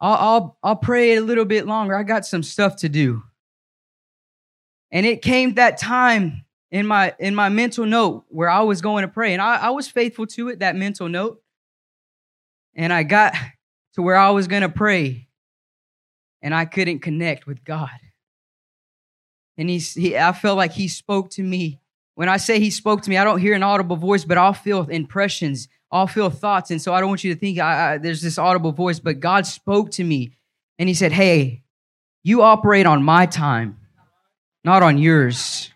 I'll, 0.00 0.14
I'll, 0.14 0.58
I'll 0.62 0.76
pray 0.76 1.16
a 1.16 1.20
little 1.20 1.44
bit 1.44 1.66
longer. 1.66 1.96
I 1.96 2.04
got 2.04 2.24
some 2.24 2.44
stuff 2.44 2.76
to 2.76 2.88
do. 2.88 3.22
And 4.92 5.04
it 5.04 5.22
came 5.22 5.54
that 5.54 5.76
time 5.76 6.44
in 6.70 6.86
my 6.86 7.14
in 7.18 7.34
my 7.34 7.48
mental 7.48 7.84
note 7.84 8.24
where 8.28 8.48
I 8.48 8.60
was 8.60 8.80
going 8.80 9.02
to 9.02 9.08
pray. 9.08 9.32
And 9.32 9.42
I, 9.42 9.56
I 9.56 9.70
was 9.70 9.88
faithful 9.88 10.26
to 10.28 10.50
it, 10.50 10.60
that 10.60 10.76
mental 10.76 11.08
note. 11.08 11.42
And 12.74 12.92
I 12.92 13.02
got 13.02 13.34
to 13.94 14.02
where 14.02 14.16
I 14.16 14.30
was 14.30 14.48
going 14.48 14.62
to 14.62 14.68
pray 14.68 15.28
and 16.40 16.54
I 16.54 16.64
couldn't 16.64 17.00
connect 17.00 17.46
with 17.46 17.64
God. 17.64 17.90
And 19.56 19.68
he, 19.68 19.78
he, 19.78 20.16
I 20.16 20.32
felt 20.32 20.56
like 20.56 20.72
he 20.72 20.88
spoke 20.88 21.30
to 21.30 21.42
me. 21.42 21.80
When 22.14 22.28
I 22.28 22.36
say 22.36 22.58
he 22.58 22.70
spoke 22.70 23.02
to 23.02 23.10
me, 23.10 23.16
I 23.16 23.24
don't 23.24 23.38
hear 23.38 23.54
an 23.54 23.62
audible 23.62 23.96
voice, 23.96 24.24
but 24.24 24.38
I'll 24.38 24.52
feel 24.52 24.88
impressions, 24.88 25.68
I'll 25.90 26.06
feel 26.06 26.30
thoughts. 26.30 26.70
And 26.70 26.80
so 26.80 26.92
I 26.92 27.00
don't 27.00 27.08
want 27.08 27.24
you 27.24 27.32
to 27.32 27.38
think 27.38 27.58
I, 27.58 27.94
I, 27.94 27.98
there's 27.98 28.22
this 28.22 28.38
audible 28.38 28.72
voice, 28.72 28.98
but 28.98 29.20
God 29.20 29.46
spoke 29.46 29.90
to 29.92 30.04
me 30.04 30.32
and 30.78 30.88
he 30.88 30.94
said, 30.94 31.12
Hey, 31.12 31.62
you 32.22 32.42
operate 32.42 32.86
on 32.86 33.02
my 33.02 33.26
time, 33.26 33.78
not 34.64 34.82
on 34.82 34.98
yours. 34.98 35.70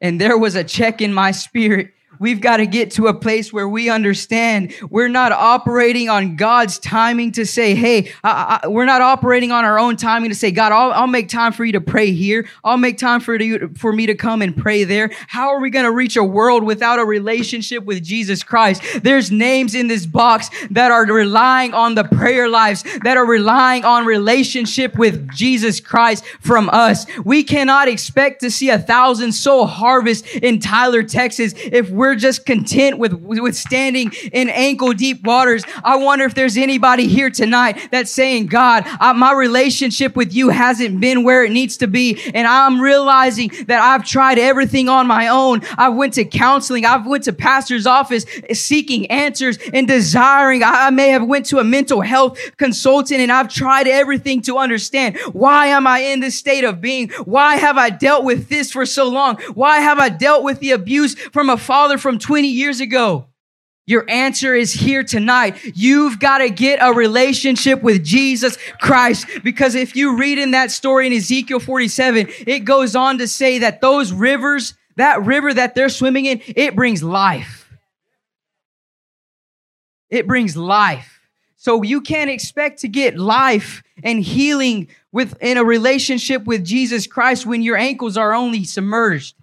And 0.00 0.20
there 0.20 0.38
was 0.38 0.54
a 0.54 0.64
check 0.64 1.00
in 1.02 1.12
my 1.12 1.30
spirit 1.32 1.92
We've 2.20 2.40
got 2.40 2.58
to 2.58 2.66
get 2.66 2.90
to 2.92 3.06
a 3.06 3.14
place 3.14 3.50
where 3.50 3.66
we 3.66 3.88
understand 3.88 4.74
we're 4.90 5.08
not 5.08 5.32
operating 5.32 6.10
on 6.10 6.36
God's 6.36 6.78
timing 6.78 7.32
to 7.32 7.46
say, 7.46 7.74
hey, 7.74 8.12
I, 8.22 8.60
I, 8.62 8.68
we're 8.68 8.84
not 8.84 9.00
operating 9.00 9.52
on 9.52 9.64
our 9.64 9.78
own 9.78 9.96
timing 9.96 10.28
to 10.28 10.36
say, 10.36 10.50
God, 10.50 10.70
I'll, 10.70 10.92
I'll, 10.92 11.06
make 11.06 11.30
time 11.30 11.52
for 11.52 11.64
you 11.64 11.72
to 11.72 11.80
pray 11.80 12.12
here. 12.12 12.46
I'll 12.62 12.76
make 12.76 12.98
time 12.98 13.20
for, 13.20 13.40
you, 13.40 13.72
for 13.74 13.90
me 13.90 14.04
to 14.06 14.14
come 14.14 14.42
and 14.42 14.54
pray 14.54 14.84
there. 14.84 15.10
How 15.28 15.48
are 15.48 15.60
we 15.60 15.70
going 15.70 15.86
to 15.86 15.90
reach 15.90 16.16
a 16.16 16.22
world 16.22 16.62
without 16.62 16.98
a 16.98 17.04
relationship 17.06 17.84
with 17.84 18.04
Jesus 18.04 18.42
Christ? 18.42 18.82
There's 19.02 19.30
names 19.30 19.74
in 19.74 19.88
this 19.88 20.04
box 20.04 20.50
that 20.70 20.90
are 20.90 21.06
relying 21.06 21.72
on 21.72 21.94
the 21.94 22.04
prayer 22.04 22.50
lives, 22.50 22.84
that 23.02 23.16
are 23.16 23.26
relying 23.26 23.86
on 23.86 24.04
relationship 24.04 24.94
with 24.98 25.30
Jesus 25.32 25.80
Christ 25.80 26.24
from 26.40 26.68
us. 26.70 27.06
We 27.24 27.42
cannot 27.42 27.88
expect 27.88 28.40
to 28.42 28.50
see 28.50 28.68
a 28.68 28.78
thousand 28.78 29.32
soul 29.32 29.64
harvest 29.64 30.26
in 30.26 30.60
Tyler, 30.60 31.02
Texas 31.02 31.54
if 31.56 31.88
we're 31.88 32.09
we're 32.10 32.16
just 32.16 32.44
content 32.44 32.98
with, 32.98 33.12
with 33.12 33.54
standing 33.54 34.10
in 34.32 34.48
ankle 34.48 34.92
deep 34.92 35.22
waters. 35.22 35.62
I 35.84 35.94
wonder 35.94 36.24
if 36.24 36.34
there's 36.34 36.56
anybody 36.56 37.06
here 37.06 37.30
tonight 37.30 37.88
that's 37.92 38.10
saying, 38.10 38.46
God, 38.46 38.82
I, 38.84 39.12
my 39.12 39.32
relationship 39.32 40.16
with 40.16 40.34
you 40.34 40.48
hasn't 40.48 41.00
been 41.00 41.22
where 41.22 41.44
it 41.44 41.52
needs 41.52 41.76
to 41.76 41.86
be. 41.86 42.20
And 42.34 42.48
I'm 42.48 42.80
realizing 42.80 43.52
that 43.68 43.80
I've 43.80 44.04
tried 44.04 44.40
everything 44.40 44.88
on 44.88 45.06
my 45.06 45.28
own. 45.28 45.60
I 45.78 45.90
went 45.90 46.14
to 46.14 46.24
counseling. 46.24 46.84
I've 46.84 47.06
went 47.06 47.22
to 47.24 47.32
pastor's 47.32 47.86
office 47.86 48.26
seeking 48.52 49.06
answers 49.06 49.56
and 49.72 49.86
desiring. 49.86 50.64
I, 50.64 50.88
I 50.88 50.90
may 50.90 51.10
have 51.10 51.24
went 51.24 51.46
to 51.46 51.60
a 51.60 51.64
mental 51.64 52.00
health 52.00 52.40
consultant 52.56 53.20
and 53.20 53.30
I've 53.30 53.48
tried 53.48 53.86
everything 53.86 54.42
to 54.42 54.58
understand 54.58 55.16
why 55.32 55.66
am 55.66 55.86
I 55.86 56.00
in 56.00 56.18
this 56.18 56.34
state 56.34 56.64
of 56.64 56.80
being? 56.80 57.10
Why 57.24 57.54
have 57.54 57.78
I 57.78 57.90
dealt 57.90 58.24
with 58.24 58.48
this 58.48 58.72
for 58.72 58.84
so 58.84 59.08
long? 59.08 59.36
Why 59.54 59.78
have 59.78 60.00
I 60.00 60.08
dealt 60.08 60.42
with 60.42 60.58
the 60.58 60.72
abuse 60.72 61.14
from 61.14 61.48
a 61.48 61.56
father 61.56 61.99
from 62.00 62.18
20 62.18 62.48
years 62.48 62.80
ago? 62.80 63.26
Your 63.86 64.08
answer 64.08 64.54
is 64.54 64.72
here 64.72 65.02
tonight. 65.02 65.56
You've 65.74 66.20
got 66.20 66.38
to 66.38 66.48
get 66.48 66.78
a 66.80 66.92
relationship 66.92 67.82
with 67.82 68.04
Jesus 68.04 68.56
Christ 68.80 69.26
because 69.42 69.74
if 69.74 69.96
you 69.96 70.16
read 70.16 70.38
in 70.38 70.52
that 70.52 70.70
story 70.70 71.08
in 71.08 71.12
Ezekiel 71.12 71.58
47, 71.58 72.28
it 72.46 72.60
goes 72.60 72.94
on 72.94 73.18
to 73.18 73.26
say 73.26 73.58
that 73.58 73.80
those 73.80 74.12
rivers, 74.12 74.74
that 74.96 75.24
river 75.24 75.52
that 75.52 75.74
they're 75.74 75.88
swimming 75.88 76.26
in, 76.26 76.40
it 76.46 76.76
brings 76.76 77.02
life. 77.02 77.68
It 80.08 80.28
brings 80.28 80.56
life. 80.56 81.20
So 81.56 81.82
you 81.82 82.00
can't 82.00 82.30
expect 82.30 82.80
to 82.80 82.88
get 82.88 83.18
life 83.18 83.82
and 84.02 84.22
healing 84.22 84.88
within 85.10 85.56
a 85.56 85.64
relationship 85.64 86.44
with 86.44 86.64
Jesus 86.64 87.06
Christ 87.06 87.44
when 87.44 87.62
your 87.62 87.76
ankles 87.76 88.16
are 88.16 88.32
only 88.32 88.64
submerged. 88.64 89.34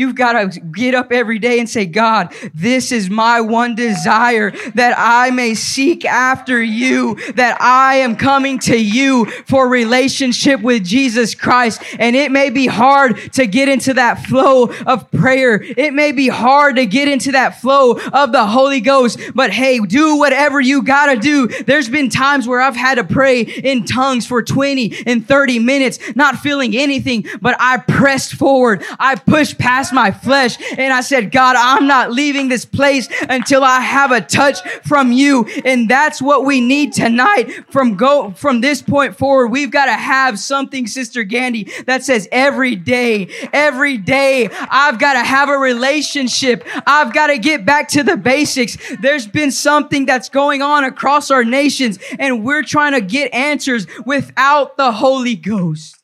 You've 0.00 0.14
got 0.14 0.52
to 0.52 0.60
get 0.60 0.94
up 0.94 1.12
every 1.12 1.38
day 1.38 1.60
and 1.60 1.68
say, 1.68 1.84
God, 1.84 2.32
this 2.54 2.90
is 2.90 3.10
my 3.10 3.42
one 3.42 3.74
desire 3.74 4.50
that 4.74 4.94
I 4.96 5.30
may 5.30 5.52
seek 5.52 6.06
after 6.06 6.62
you, 6.62 7.16
that 7.32 7.60
I 7.60 7.96
am 7.96 8.16
coming 8.16 8.58
to 8.60 8.82
you 8.82 9.26
for 9.26 9.68
relationship 9.68 10.62
with 10.62 10.86
Jesus 10.86 11.34
Christ. 11.34 11.82
And 11.98 12.16
it 12.16 12.32
may 12.32 12.48
be 12.48 12.66
hard 12.66 13.18
to 13.34 13.46
get 13.46 13.68
into 13.68 13.92
that 13.92 14.24
flow 14.24 14.72
of 14.86 15.10
prayer. 15.10 15.62
It 15.62 15.92
may 15.92 16.12
be 16.12 16.28
hard 16.28 16.76
to 16.76 16.86
get 16.86 17.06
into 17.06 17.32
that 17.32 17.60
flow 17.60 17.98
of 18.14 18.32
the 18.32 18.46
Holy 18.46 18.80
Ghost, 18.80 19.20
but 19.34 19.50
hey, 19.50 19.80
do 19.80 20.16
whatever 20.16 20.62
you 20.62 20.82
got 20.82 21.12
to 21.12 21.20
do. 21.20 21.46
There's 21.46 21.90
been 21.90 22.08
times 22.08 22.48
where 22.48 22.62
I've 22.62 22.74
had 22.74 22.94
to 22.94 23.04
pray 23.04 23.42
in 23.42 23.84
tongues 23.84 24.26
for 24.26 24.42
20 24.42 25.02
and 25.04 25.28
30 25.28 25.58
minutes, 25.58 25.98
not 26.16 26.38
feeling 26.38 26.74
anything, 26.74 27.26
but 27.42 27.54
I 27.60 27.76
pressed 27.76 28.32
forward. 28.32 28.82
I 28.98 29.16
pushed 29.16 29.58
past 29.58 29.89
my 29.92 30.10
flesh 30.10 30.56
and 30.76 30.92
I 30.92 31.00
said, 31.00 31.30
God, 31.30 31.56
I'm 31.56 31.86
not 31.86 32.12
leaving 32.12 32.48
this 32.48 32.64
place 32.64 33.08
until 33.28 33.64
I 33.64 33.80
have 33.80 34.12
a 34.12 34.20
touch 34.20 34.60
from 34.84 35.12
you. 35.12 35.46
And 35.64 35.88
that's 35.88 36.20
what 36.20 36.44
we 36.44 36.60
need 36.60 36.92
tonight 36.92 37.64
from 37.70 37.96
go, 37.96 38.32
from 38.32 38.60
this 38.60 38.82
point 38.82 39.16
forward. 39.16 39.48
We've 39.48 39.70
got 39.70 39.86
to 39.86 39.92
have 39.92 40.38
something, 40.38 40.86
Sister 40.86 41.22
Gandy, 41.22 41.70
that 41.86 42.04
says 42.04 42.28
every 42.32 42.76
day, 42.76 43.28
every 43.52 43.98
day, 43.98 44.48
I've 44.52 44.98
got 44.98 45.14
to 45.14 45.20
have 45.20 45.48
a 45.48 45.58
relationship. 45.58 46.66
I've 46.86 47.12
got 47.12 47.28
to 47.28 47.38
get 47.38 47.64
back 47.64 47.88
to 47.88 48.02
the 48.02 48.16
basics. 48.16 48.76
There's 49.00 49.26
been 49.26 49.50
something 49.50 50.06
that's 50.06 50.28
going 50.28 50.62
on 50.62 50.84
across 50.84 51.30
our 51.30 51.44
nations 51.44 51.98
and 52.18 52.44
we're 52.44 52.62
trying 52.62 52.92
to 52.92 53.00
get 53.00 53.32
answers 53.34 53.86
without 54.04 54.76
the 54.76 54.92
Holy 54.92 55.36
Ghost. 55.36 55.99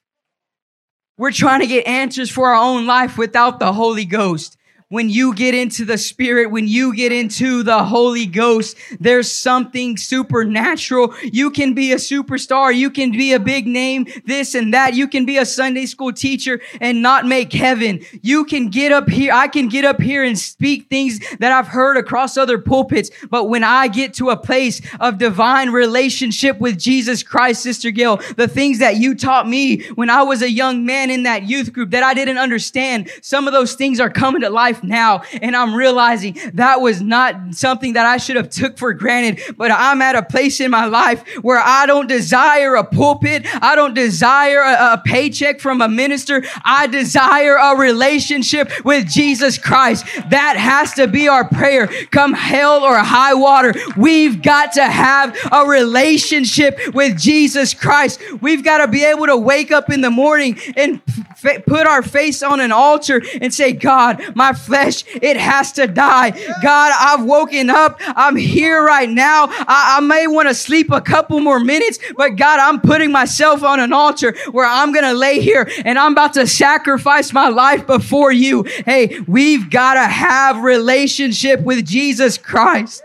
We're 1.19 1.33
trying 1.33 1.61
to 1.61 1.67
get 1.67 1.87
answers 1.87 2.31
for 2.31 2.49
our 2.49 2.63
own 2.63 2.87
life 2.87 3.17
without 3.17 3.59
the 3.59 3.73
Holy 3.73 4.05
Ghost. 4.05 4.59
When 4.89 5.11
you 5.11 5.35
get 5.35 5.53
into 5.53 5.85
the 5.85 5.99
spirit, 5.99 6.49
when 6.49 6.69
you 6.69 6.95
get 6.95 7.11
into 7.11 7.65
the 7.65 7.83
Holy 7.83 8.25
Ghost, 8.25 8.77
there's 9.01 9.31
something 9.31 9.97
supernatural. 9.97 11.13
You 11.25 11.51
can 11.51 11.75
be 11.75 11.91
a 11.91 11.97
superstar. 11.97 12.73
You 12.73 12.91
can 12.91 13.11
be 13.11 13.33
a 13.33 13.41
big 13.41 13.67
name, 13.67 14.07
this 14.27 14.55
and 14.55 14.73
that. 14.75 14.95
You 14.95 15.09
can 15.09 15.27
be 15.27 15.39
a 15.39 15.45
Sunday 15.45 15.87
school 15.87 16.13
teacher 16.13 16.61
and 16.81 17.03
not 17.03 17.27
make 17.27 17.53
heaven. 17.53 18.01
You 18.23 18.45
can 18.45 18.69
get 18.69 18.93
up 18.93 19.09
here. 19.09 19.33
I 19.33 19.49
can 19.49 19.69
get 19.69 19.85
up 19.85 20.01
here 20.01 20.23
and 20.23 20.39
speak 20.39 20.89
things 20.89 21.19
that 21.41 21.51
I've 21.51 21.67
heard 21.67 21.97
across 21.97 22.37
other 22.37 22.59
pulpits. 22.59 23.11
But 23.29 23.49
when 23.49 23.65
I 23.65 23.89
get 23.89 24.15
to 24.15 24.31
a 24.31 24.37
place 24.37 24.81
of 25.01 25.19
divine 25.19 25.71
relationship 25.71 26.61
with 26.61 26.79
Jesus 26.79 27.25
Christ, 27.25 27.61
Sister 27.61 27.91
Gail, 27.91 28.19
the 28.37 28.47
things 28.47 28.79
that 28.79 28.99
you 28.99 29.17
taught 29.17 29.49
me 29.49 29.83
when 29.97 30.11
I 30.11 30.23
was 30.23 30.43
a 30.43 30.51
young 30.51 30.87
man 30.87 31.11
in 31.11 31.25
that 31.25 31.43
youth 31.43 31.73
group 31.73 31.91
that 31.91 32.05
I 32.05 32.15
didn't 32.15 32.39
understand, 32.39 33.11
some 33.21 33.49
of 33.49 33.53
those 33.53 33.75
things 33.75 33.99
are 33.99 34.11
coming 34.11 34.43
to 34.43 34.49
life 34.49 34.76
life 34.77 34.85
now 34.85 35.23
and 35.43 35.57
I'm 35.57 35.75
realizing 35.75 36.39
that 36.55 36.81
was 36.81 37.01
not 37.01 37.55
something 37.55 37.95
that 37.95 38.07
I 38.07 38.17
should 38.17 38.37
have 38.37 38.51
took 38.51 38.79
for 38.79 38.93
granted, 38.93 39.41
but 39.57 39.71
I'm 39.71 40.03
at 40.03 40.17
a 40.17 40.23
place 40.23 40.61
in 40.61 40.71
my 40.71 40.87
life 40.87 41.27
where 41.43 41.61
I 41.61 41.87
don't 41.87 42.07
desire 42.07 42.75
a 42.75 42.85
pulpit. 42.85 43.47
I 43.63 43.75
don't 43.75 43.95
desire 43.95 44.61
a, 44.61 44.95
a 44.95 45.03
paycheck 45.05 45.61
from 45.61 45.81
a 45.81 45.89
minister. 45.89 46.43
I 46.65 46.87
desire 46.87 47.57
a 47.57 47.77
relationship 47.77 48.71
with 48.85 49.09
Jesus 49.09 49.59
Christ. 49.59 50.05
That 50.31 50.57
has 50.57 50.95
to 50.95 51.07
be 51.07 51.29
our 51.29 51.49
prayer. 51.49 51.89
Come 52.11 52.33
hell 52.33 52.83
or 52.83 52.97
high 52.99 53.35
water. 53.35 53.75
We've 53.97 54.43
got 54.43 54.73
to 54.73 54.85
have 54.85 55.37
a 55.53 55.67
relationship 55.67 56.79
with 56.95 57.19
Jesus 57.19 57.75
Christ. 57.75 58.21
We've 58.41 58.65
got 58.65 58.79
to 58.79 58.89
be 58.89 59.05
able 59.05 59.27
to 59.27 59.37
wake 59.37 59.71
up 59.71 59.91
in 59.91 60.01
the 60.01 60.11
morning 60.11 60.59
and 60.77 61.01
f- 61.47 61.65
put 61.65 61.87
our 61.87 62.03
face 62.03 62.43
on 62.43 62.61
an 62.61 62.73
altar 62.73 63.23
and 63.41 63.53
say, 63.53 63.73
God, 63.73 64.23
my 64.35 64.53
flesh, 64.53 65.05
it 65.09 65.37
has 65.37 65.73
to 65.73 65.87
die. 65.87 66.31
God, 66.63 66.93
I've 66.99 67.25
woken 67.25 67.71
up. 67.71 67.97
I'm 68.01 68.37
here 68.37 68.83
right 68.83 69.09
now. 69.09 69.47
I, 69.51 69.97
I 69.97 70.01
may 70.01 70.27
want 70.27 70.49
to 70.49 70.55
sleep 70.55 70.91
a 70.91 71.01
couple 71.01 71.41
more 71.41 71.61
minutes, 71.61 71.99
but 72.17 72.31
God, 72.37 72.61
I'm 72.61 72.81
putting 72.81 73.13
myself 73.13 73.63
on 73.63 73.81
an 73.81 73.93
altar 73.93 74.35
where 74.51 74.67
I'm 74.67 74.93
going 74.93 75.05
to 75.05 75.15
lay 75.15 75.41
here 75.41 75.71
and 75.85 75.99
I'm 75.99 76.13
about 76.13 76.35
to 76.35 76.47
sacrifice 76.47 77.33
my 77.33 77.49
life 77.49 77.87
before 77.87 78.33
you. 78.33 78.65
Hey, 78.85 79.21
we've 79.27 79.71
got 79.71 79.95
to 79.95 80.07
have 80.07 80.63
relationship 80.63 81.61
with 81.61 81.85
Jesus 81.85 82.39
Christ. 82.39 83.03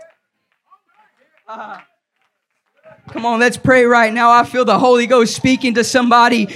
Uh, 1.46 1.78
Come 3.12 3.26
on, 3.26 3.40
let's 3.40 3.58
pray 3.58 3.84
right 3.84 4.10
now. 4.10 4.30
I 4.30 4.42
feel 4.42 4.64
the 4.64 4.78
Holy 4.78 5.06
Ghost 5.06 5.36
speaking 5.36 5.74
to 5.74 5.84
somebody, 5.84 6.46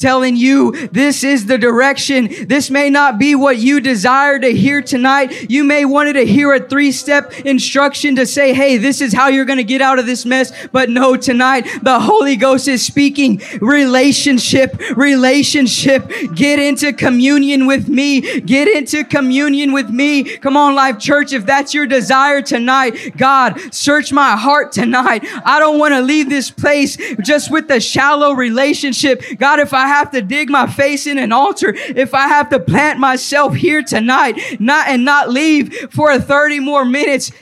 telling 0.00 0.34
you 0.34 0.88
this 0.88 1.22
is 1.22 1.46
the 1.46 1.56
direction. 1.56 2.28
This 2.48 2.70
may 2.70 2.90
not 2.90 3.20
be 3.20 3.36
what 3.36 3.58
you 3.58 3.80
desire 3.80 4.40
to 4.40 4.48
hear 4.48 4.82
tonight. 4.82 5.48
You 5.48 5.62
may 5.62 5.84
wanted 5.84 6.14
to 6.14 6.26
hear 6.26 6.52
a 6.54 6.58
three 6.58 6.90
step 6.90 7.32
instruction 7.46 8.16
to 8.16 8.26
say, 8.26 8.52
Hey, 8.52 8.78
this 8.78 9.00
is 9.00 9.14
how 9.14 9.28
you're 9.28 9.44
going 9.44 9.58
to 9.58 9.64
get 9.64 9.80
out 9.80 10.00
of 10.00 10.06
this 10.06 10.26
mess. 10.26 10.52
But 10.72 10.90
no, 10.90 11.16
tonight 11.16 11.68
the 11.82 12.00
Holy 12.00 12.34
Ghost 12.34 12.66
is 12.66 12.84
speaking 12.84 13.40
relationship, 13.60 14.76
relationship. 14.96 16.10
Get 16.34 16.58
into 16.58 16.92
communion 16.92 17.66
with 17.66 17.88
me. 17.88 18.40
Get 18.40 18.66
into 18.66 19.04
communion 19.04 19.72
with 19.72 19.88
me. 19.88 20.24
Come 20.38 20.56
on, 20.56 20.74
Life 20.74 20.98
Church. 20.98 21.32
If 21.32 21.46
that's 21.46 21.72
your 21.72 21.86
desire 21.86 22.42
tonight, 22.42 23.16
God, 23.16 23.72
search 23.72 24.12
my 24.12 24.36
heart 24.36 24.72
tonight. 24.72 25.24
I 25.44 25.60
don't 25.60 25.78
want 25.78 25.91
want 25.92 26.02
to 26.02 26.06
leave 26.06 26.28
this 26.28 26.50
place 26.50 26.96
just 27.22 27.50
with 27.50 27.70
a 27.70 27.80
shallow 27.80 28.32
relationship. 28.32 29.22
God, 29.38 29.60
if 29.60 29.72
I 29.74 29.86
have 29.86 30.10
to 30.12 30.22
dig 30.22 30.50
my 30.50 30.66
face 30.66 31.06
in 31.06 31.18
an 31.18 31.32
altar, 31.32 31.72
if 31.74 32.14
I 32.14 32.28
have 32.28 32.48
to 32.50 32.60
plant 32.60 32.98
myself 32.98 33.54
here 33.54 33.82
tonight, 33.82 34.60
not 34.60 34.88
and 34.88 35.04
not 35.04 35.30
leave 35.30 35.74
for 35.90 36.18
30 36.18 36.60
more 36.60 36.84
minutes, 36.84 37.32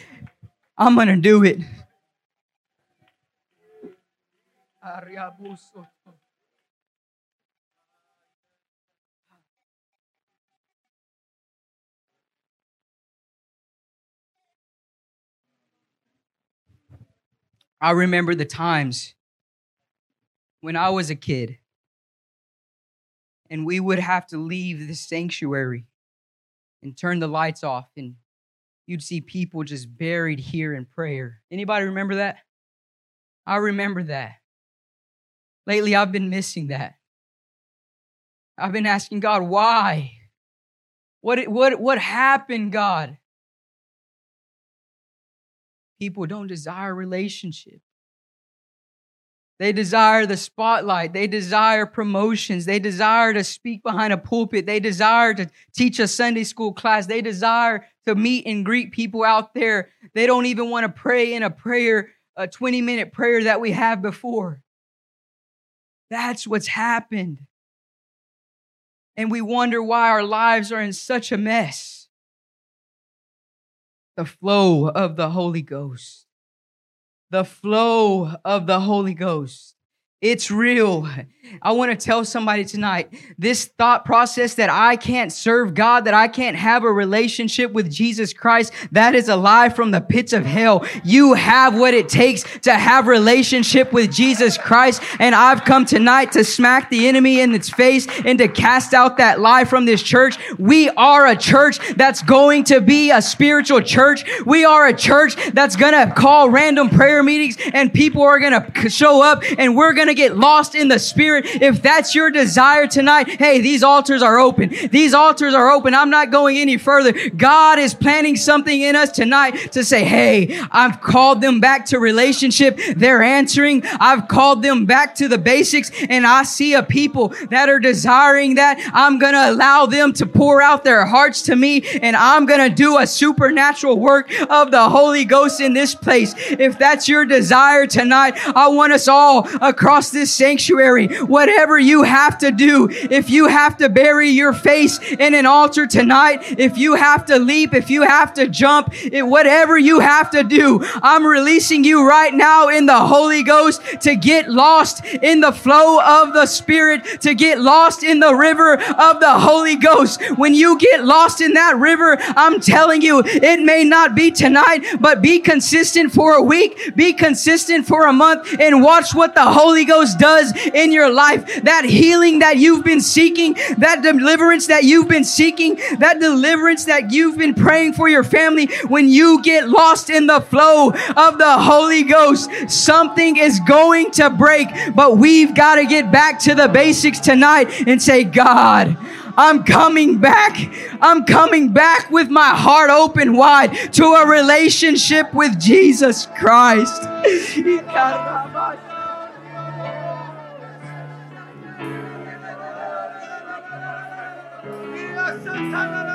I'm 0.77 0.95
going 0.95 1.09
to 1.09 1.17
do 1.17 1.45
it. 1.45 1.61
I 17.81 17.93
remember 17.93 18.35
the 18.35 18.45
times 18.45 19.15
when 20.61 20.77
I 20.77 20.91
was 20.91 21.09
a 21.09 21.15
kid 21.15 21.59
and 23.49 23.65
we 23.65 23.81
would 23.81 23.99
have 23.99 24.27
to 24.29 24.37
leave 24.37 24.87
the 24.87 24.95
sanctuary 24.95 25.87
and 26.83 26.97
turn 26.97 27.21
the 27.21 27.27
lights 27.27 27.65
off 27.65 27.89
and 27.97 28.17
you'd 28.87 29.03
see 29.03 29.21
people 29.21 29.65
just 29.65 29.97
buried 29.97 30.41
here 30.41 30.75
in 30.75 30.85
prayer. 30.85 31.41
Anybody 31.51 31.87
remember 31.87 32.17
that? 32.17 32.39
I 33.47 33.57
remember 33.57 34.03
that. 34.05 34.37
Lately 35.67 35.97
I've 35.97 36.13
been 36.13 36.29
missing 36.29 36.69
that. 36.69 36.97
I've 38.59 38.73
been 38.73 38.87
asking 38.87 39.21
God, 39.21 39.43
why? 39.43 40.13
What 41.23 41.49
what 41.49 41.81
what 41.81 41.99
happened, 41.99 42.73
God? 42.73 43.17
People 46.01 46.27
don't 46.27 46.47
desire 46.47 46.95
relationship. 46.95 47.81
They 49.59 49.73
desire 49.73 50.25
the 50.25 50.39
spotlight. 50.39 51.13
They 51.13 51.27
desire 51.27 51.85
promotions. 51.85 52.65
They 52.65 52.79
desire 52.79 53.35
to 53.35 53.45
speak 53.45 53.83
behind 53.83 54.11
a 54.11 54.17
pulpit. 54.17 54.65
They 54.65 54.81
desire 54.81 55.35
to 55.35 55.51
teach 55.75 55.99
a 55.99 56.09
Sunday 56.09 56.45
school 56.45 56.73
class. 56.73 57.07
They 57.07 57.21
desire 57.21 57.87
to 58.07 58.15
meet 58.15 58.47
and 58.47 58.65
greet 58.65 58.93
people 58.93 59.23
out 59.23 59.53
there. 59.53 59.91
They 60.15 60.25
don't 60.25 60.47
even 60.47 60.71
want 60.71 60.85
to 60.85 60.89
pray 60.89 61.35
in 61.35 61.43
a 61.43 61.51
prayer, 61.51 62.09
a 62.37 62.49
20 62.49 62.81
minute 62.81 63.13
prayer 63.13 63.45
that 63.45 63.61
we 63.61 63.73
have 63.73 64.01
before. 64.01 64.63
That's 66.09 66.47
what's 66.47 66.69
happened. 66.69 67.41
And 69.15 69.31
we 69.31 69.43
wonder 69.43 69.83
why 69.83 70.09
our 70.09 70.23
lives 70.23 70.73
are 70.73 70.81
in 70.81 70.95
such 70.95 71.33
a 71.33 71.37
mess 71.37 72.00
the 74.17 74.25
flow 74.25 74.89
of 74.89 75.17
the 75.17 75.31
Holy 75.31 75.63
Ghost. 75.63 76.27
The 77.31 77.45
flow 77.45 78.35
of 78.45 78.67
the 78.67 78.81
Holy 78.81 79.15
Ghost. 79.15 79.77
It's 80.21 80.51
real. 80.51 81.09
I 81.63 81.73
want 81.73 81.91
to 81.91 81.97
tell 81.97 82.25
somebody 82.25 82.65
tonight 82.65 83.13
this 83.39 83.65
thought 83.65 84.05
process 84.05 84.55
that 84.55 84.71
I 84.71 84.97
can't 84.97 85.33
serve 85.33 85.75
God, 85.75 86.05
that 86.05 86.15
I 86.15 86.29
can't 86.29 86.57
have 86.57 86.85
a 86.85 86.93
relationship 86.93 87.73
with 87.73 87.91
Jesus 87.91 88.33
Christ, 88.33 88.73
that 88.93 89.15
is 89.15 89.29
a 89.29 89.37
lie 89.37 89.69
from 89.69 89.91
the 89.91 90.01
pits 90.01 90.33
of 90.33 90.45
hell. 90.45 90.87
You 91.05 91.35
have 91.35 91.79
what 91.79 91.95
it 91.95 92.09
takes 92.09 92.45
to 92.61 92.75
have 92.75 93.07
relationship 93.07 93.93
with 93.93 94.13
Jesus 94.13 94.59
Christ. 94.59 95.03
And 95.19 95.35
I've 95.35 95.65
come 95.65 95.85
tonight 95.85 96.33
to 96.33 96.45
smack 96.45 96.91
the 96.91 97.09
enemy 97.09 97.41
in 97.41 97.55
its 97.55 97.71
face 97.71 98.07
and 98.25 98.39
to 98.39 98.49
cast 98.49 98.95
out 98.95 99.17
that 99.17 99.41
lie 99.41 99.65
from 99.65 99.87
this 99.87 100.03
church. 100.03 100.37
We 100.59 100.89
are 100.91 101.27
a 101.27 101.37
church 101.37 101.79
that's 101.97 102.23
going 102.23 102.65
to 102.65 102.81
be 102.81 103.11
a 103.11 103.23
spiritual 103.23 103.81
church. 103.81 104.25
We 104.45 104.65
are 104.65 104.87
a 104.87 104.95
church 104.95 105.37
that's 105.53 105.77
going 105.77 105.95
to 105.95 106.15
call 106.15 106.51
random 106.51 106.91
prayer 106.91 107.23
meetings 107.23 107.57
and 107.73 107.93
people 107.93 108.23
are 108.23 108.39
going 108.39 108.63
to 108.63 108.91
show 108.91 109.23
up 109.23 109.43
and 109.59 109.77
we're 109.77 109.95
going 109.95 110.09
to 110.09 110.10
get 110.15 110.37
lost 110.37 110.75
in 110.75 110.89
the 110.89 110.99
spirit. 110.99 111.47
If 111.47 111.83
that's 111.83 112.15
your 112.15 112.31
desire 112.31 112.87
tonight, 112.87 113.29
hey, 113.29 113.61
these 113.61 113.83
altars 113.83 114.23
are 114.23 114.39
open. 114.39 114.75
These 114.91 115.15
altars 115.15 115.55
are 115.55 115.71
open. 115.71 115.95
I'm 115.95 116.11
not 116.11 116.31
going 116.31 116.59
any 116.59 116.77
further. 116.77 117.13
God 117.31 117.79
is 117.79 117.95
planting 117.95 118.37
something 118.37 118.81
in 118.81 118.97
us 118.97 119.11
tonight 119.11 119.73
to 119.73 119.85
say, 119.85 120.05
hey, 120.05 120.59
I've 120.71 121.01
called 121.01 121.41
them 121.41 121.61
back 121.61 121.87
to 121.87 121.99
relationship. 121.99 122.79
They're 122.97 123.23
answering. 123.23 123.85
I've 123.85 124.29
called 124.29 124.63
them 124.63 124.87
back 124.87 125.15
to 125.17 125.29
the 125.29 125.39
basics 125.39 125.91
and 126.09 126.27
I 126.27 126.43
see 126.45 126.75
a 126.75 126.83
people 126.83 127.35
that 127.51 127.69
are 127.69 127.79
desiring 127.79 128.55
that. 128.55 128.81
I'm 128.93 129.19
going 129.19 129.35
to 129.35 129.51
allow 129.51 129.87
them 129.87 130.13
to 130.15 130.27
pour 130.27 130.63
out 130.63 130.85
their 130.85 131.05
hearts 131.07 131.43
to 131.43 131.57
me 131.57 131.83
and 132.01 132.17
I'm 132.17 132.47
going 132.47 132.69
to 132.69 132.75
do 132.75 132.99
a 132.99 133.07
supernatural 133.07 133.99
work 133.99 134.31
of 134.49 134.71
the 134.71 134.89
Holy 134.89 135.25
Ghost 135.25 135.61
in 135.61 135.75
this 135.75 135.95
place. 135.95 136.35
If 136.37 136.79
that's 136.79 137.09
your 137.09 137.25
desire 137.25 137.87
tonight, 137.87 138.35
I 138.57 138.69
want 138.69 138.93
us 138.93 139.09
all 139.09 139.49
across 139.61 140.00
across 140.01 140.11
this 140.11 140.33
sanctuary, 140.33 141.09
whatever 141.25 141.79
you 141.79 142.03
have 142.05 142.39
to 142.39 142.51
do, 142.51 142.89
if 142.91 143.29
you 143.29 143.49
have 143.49 143.77
to 143.77 143.91
bury 143.91 144.31
your 144.31 144.55
face 144.55 144.99
in 144.99 145.35
an 145.35 145.45
altar 145.45 145.87
tonight, 145.87 146.59
if 146.59 146.79
you 146.79 146.95
have 146.95 147.27
to 147.27 147.39
leap, 147.39 147.75
if 147.75 147.91
you 147.91 148.01
have 148.01 148.33
to 148.33 148.49
jump, 148.49 148.95
it, 149.05 149.23
whatever 149.23 149.77
you 149.77 150.01
have 150.01 150.31
to 150.31 150.43
do, 150.43 150.81
I'm 151.03 151.27
releasing 151.27 151.85
you 151.85 152.09
right 152.09 152.33
now 152.33 152.69
in 152.69 152.87
the 152.87 152.99
Holy 152.99 153.43
Ghost 153.43 153.83
to 154.01 154.17
get 154.17 154.49
lost 154.49 155.05
in 155.05 155.43
the 155.43 155.53
flow 155.53 156.01
of 156.01 156.33
the 156.33 156.47
Spirit, 156.47 157.21
to 157.21 157.35
get 157.35 157.61
lost 157.61 158.03
in 158.03 158.21
the 158.21 158.35
river 158.35 158.81
of 158.81 159.21
the 159.21 159.39
Holy 159.39 159.77
Ghost. 159.77 160.23
When 160.39 160.55
you 160.55 160.79
get 160.79 161.05
lost 161.05 161.43
in 161.43 161.53
that 161.55 161.77
river, 161.77 162.17
I'm 162.19 162.59
telling 162.61 163.03
you, 163.03 163.23
it 163.23 163.61
may 163.61 163.85
not 163.85 164.15
be 164.15 164.31
tonight, 164.31 164.83
but 164.99 165.21
be 165.21 165.41
consistent 165.41 166.11
for 166.11 166.33
a 166.33 166.43
week, 166.43 166.97
be 166.97 167.13
consistent 167.13 167.87
for 167.87 168.07
a 168.07 168.15
month, 168.15 168.59
and 168.59 168.83
watch 168.83 169.15
what 169.15 169.35
the 169.35 169.45
Holy 169.45 169.85
Ghost 169.91 170.21
does 170.21 170.57
in 170.69 170.93
your 170.93 171.11
life, 171.13 171.65
that 171.65 171.85
healing 171.85 172.39
that 172.39 172.59
you've 172.59 172.85
been 172.85 173.01
seeking, 173.01 173.55
that 173.79 174.03
deliverance 174.03 174.69
that 174.69 174.85
you've 174.85 175.09
been 175.09 175.25
seeking, 175.25 175.75
that 175.99 176.21
deliverance 176.21 176.85
that 176.85 177.11
you've 177.11 177.37
been 177.37 177.55
praying 177.55 177.95
for 177.95 178.09
your 178.09 178.23
family, 178.23 178.67
when 178.87 179.09
you 179.09 179.43
get 179.43 179.69
lost 179.69 180.09
in 180.09 180.29
the 180.29 180.41
flow 180.41 180.91
of 180.91 181.39
the 181.39 181.59
Holy 181.59 182.05
Ghost, 182.05 182.49
something 182.69 183.37
is 183.37 183.59
going 183.67 184.13
to 184.13 184.31
break. 184.31 184.69
But 184.95 185.17
we've 185.17 185.57
got 185.57 185.75
to 185.75 185.87
get 185.87 186.13
back 186.13 186.39
to 186.41 186.55
the 186.55 186.69
basics 186.69 187.19
tonight 187.19 187.89
and 187.89 188.01
say, 188.01 188.23
God, 188.23 188.97
I'm 189.37 189.65
coming 189.65 190.19
back. 190.19 190.57
I'm 191.01 191.25
coming 191.25 191.73
back 191.73 192.11
with 192.11 192.31
my 192.31 192.51
heart 192.51 192.91
open 192.91 193.37
wide 193.37 193.75
to 193.95 194.05
a 194.05 194.29
relationship 194.29 195.35
with 195.35 195.59
Jesus 195.59 196.27
Christ. 196.39 197.03
Sanana. 205.69 206.10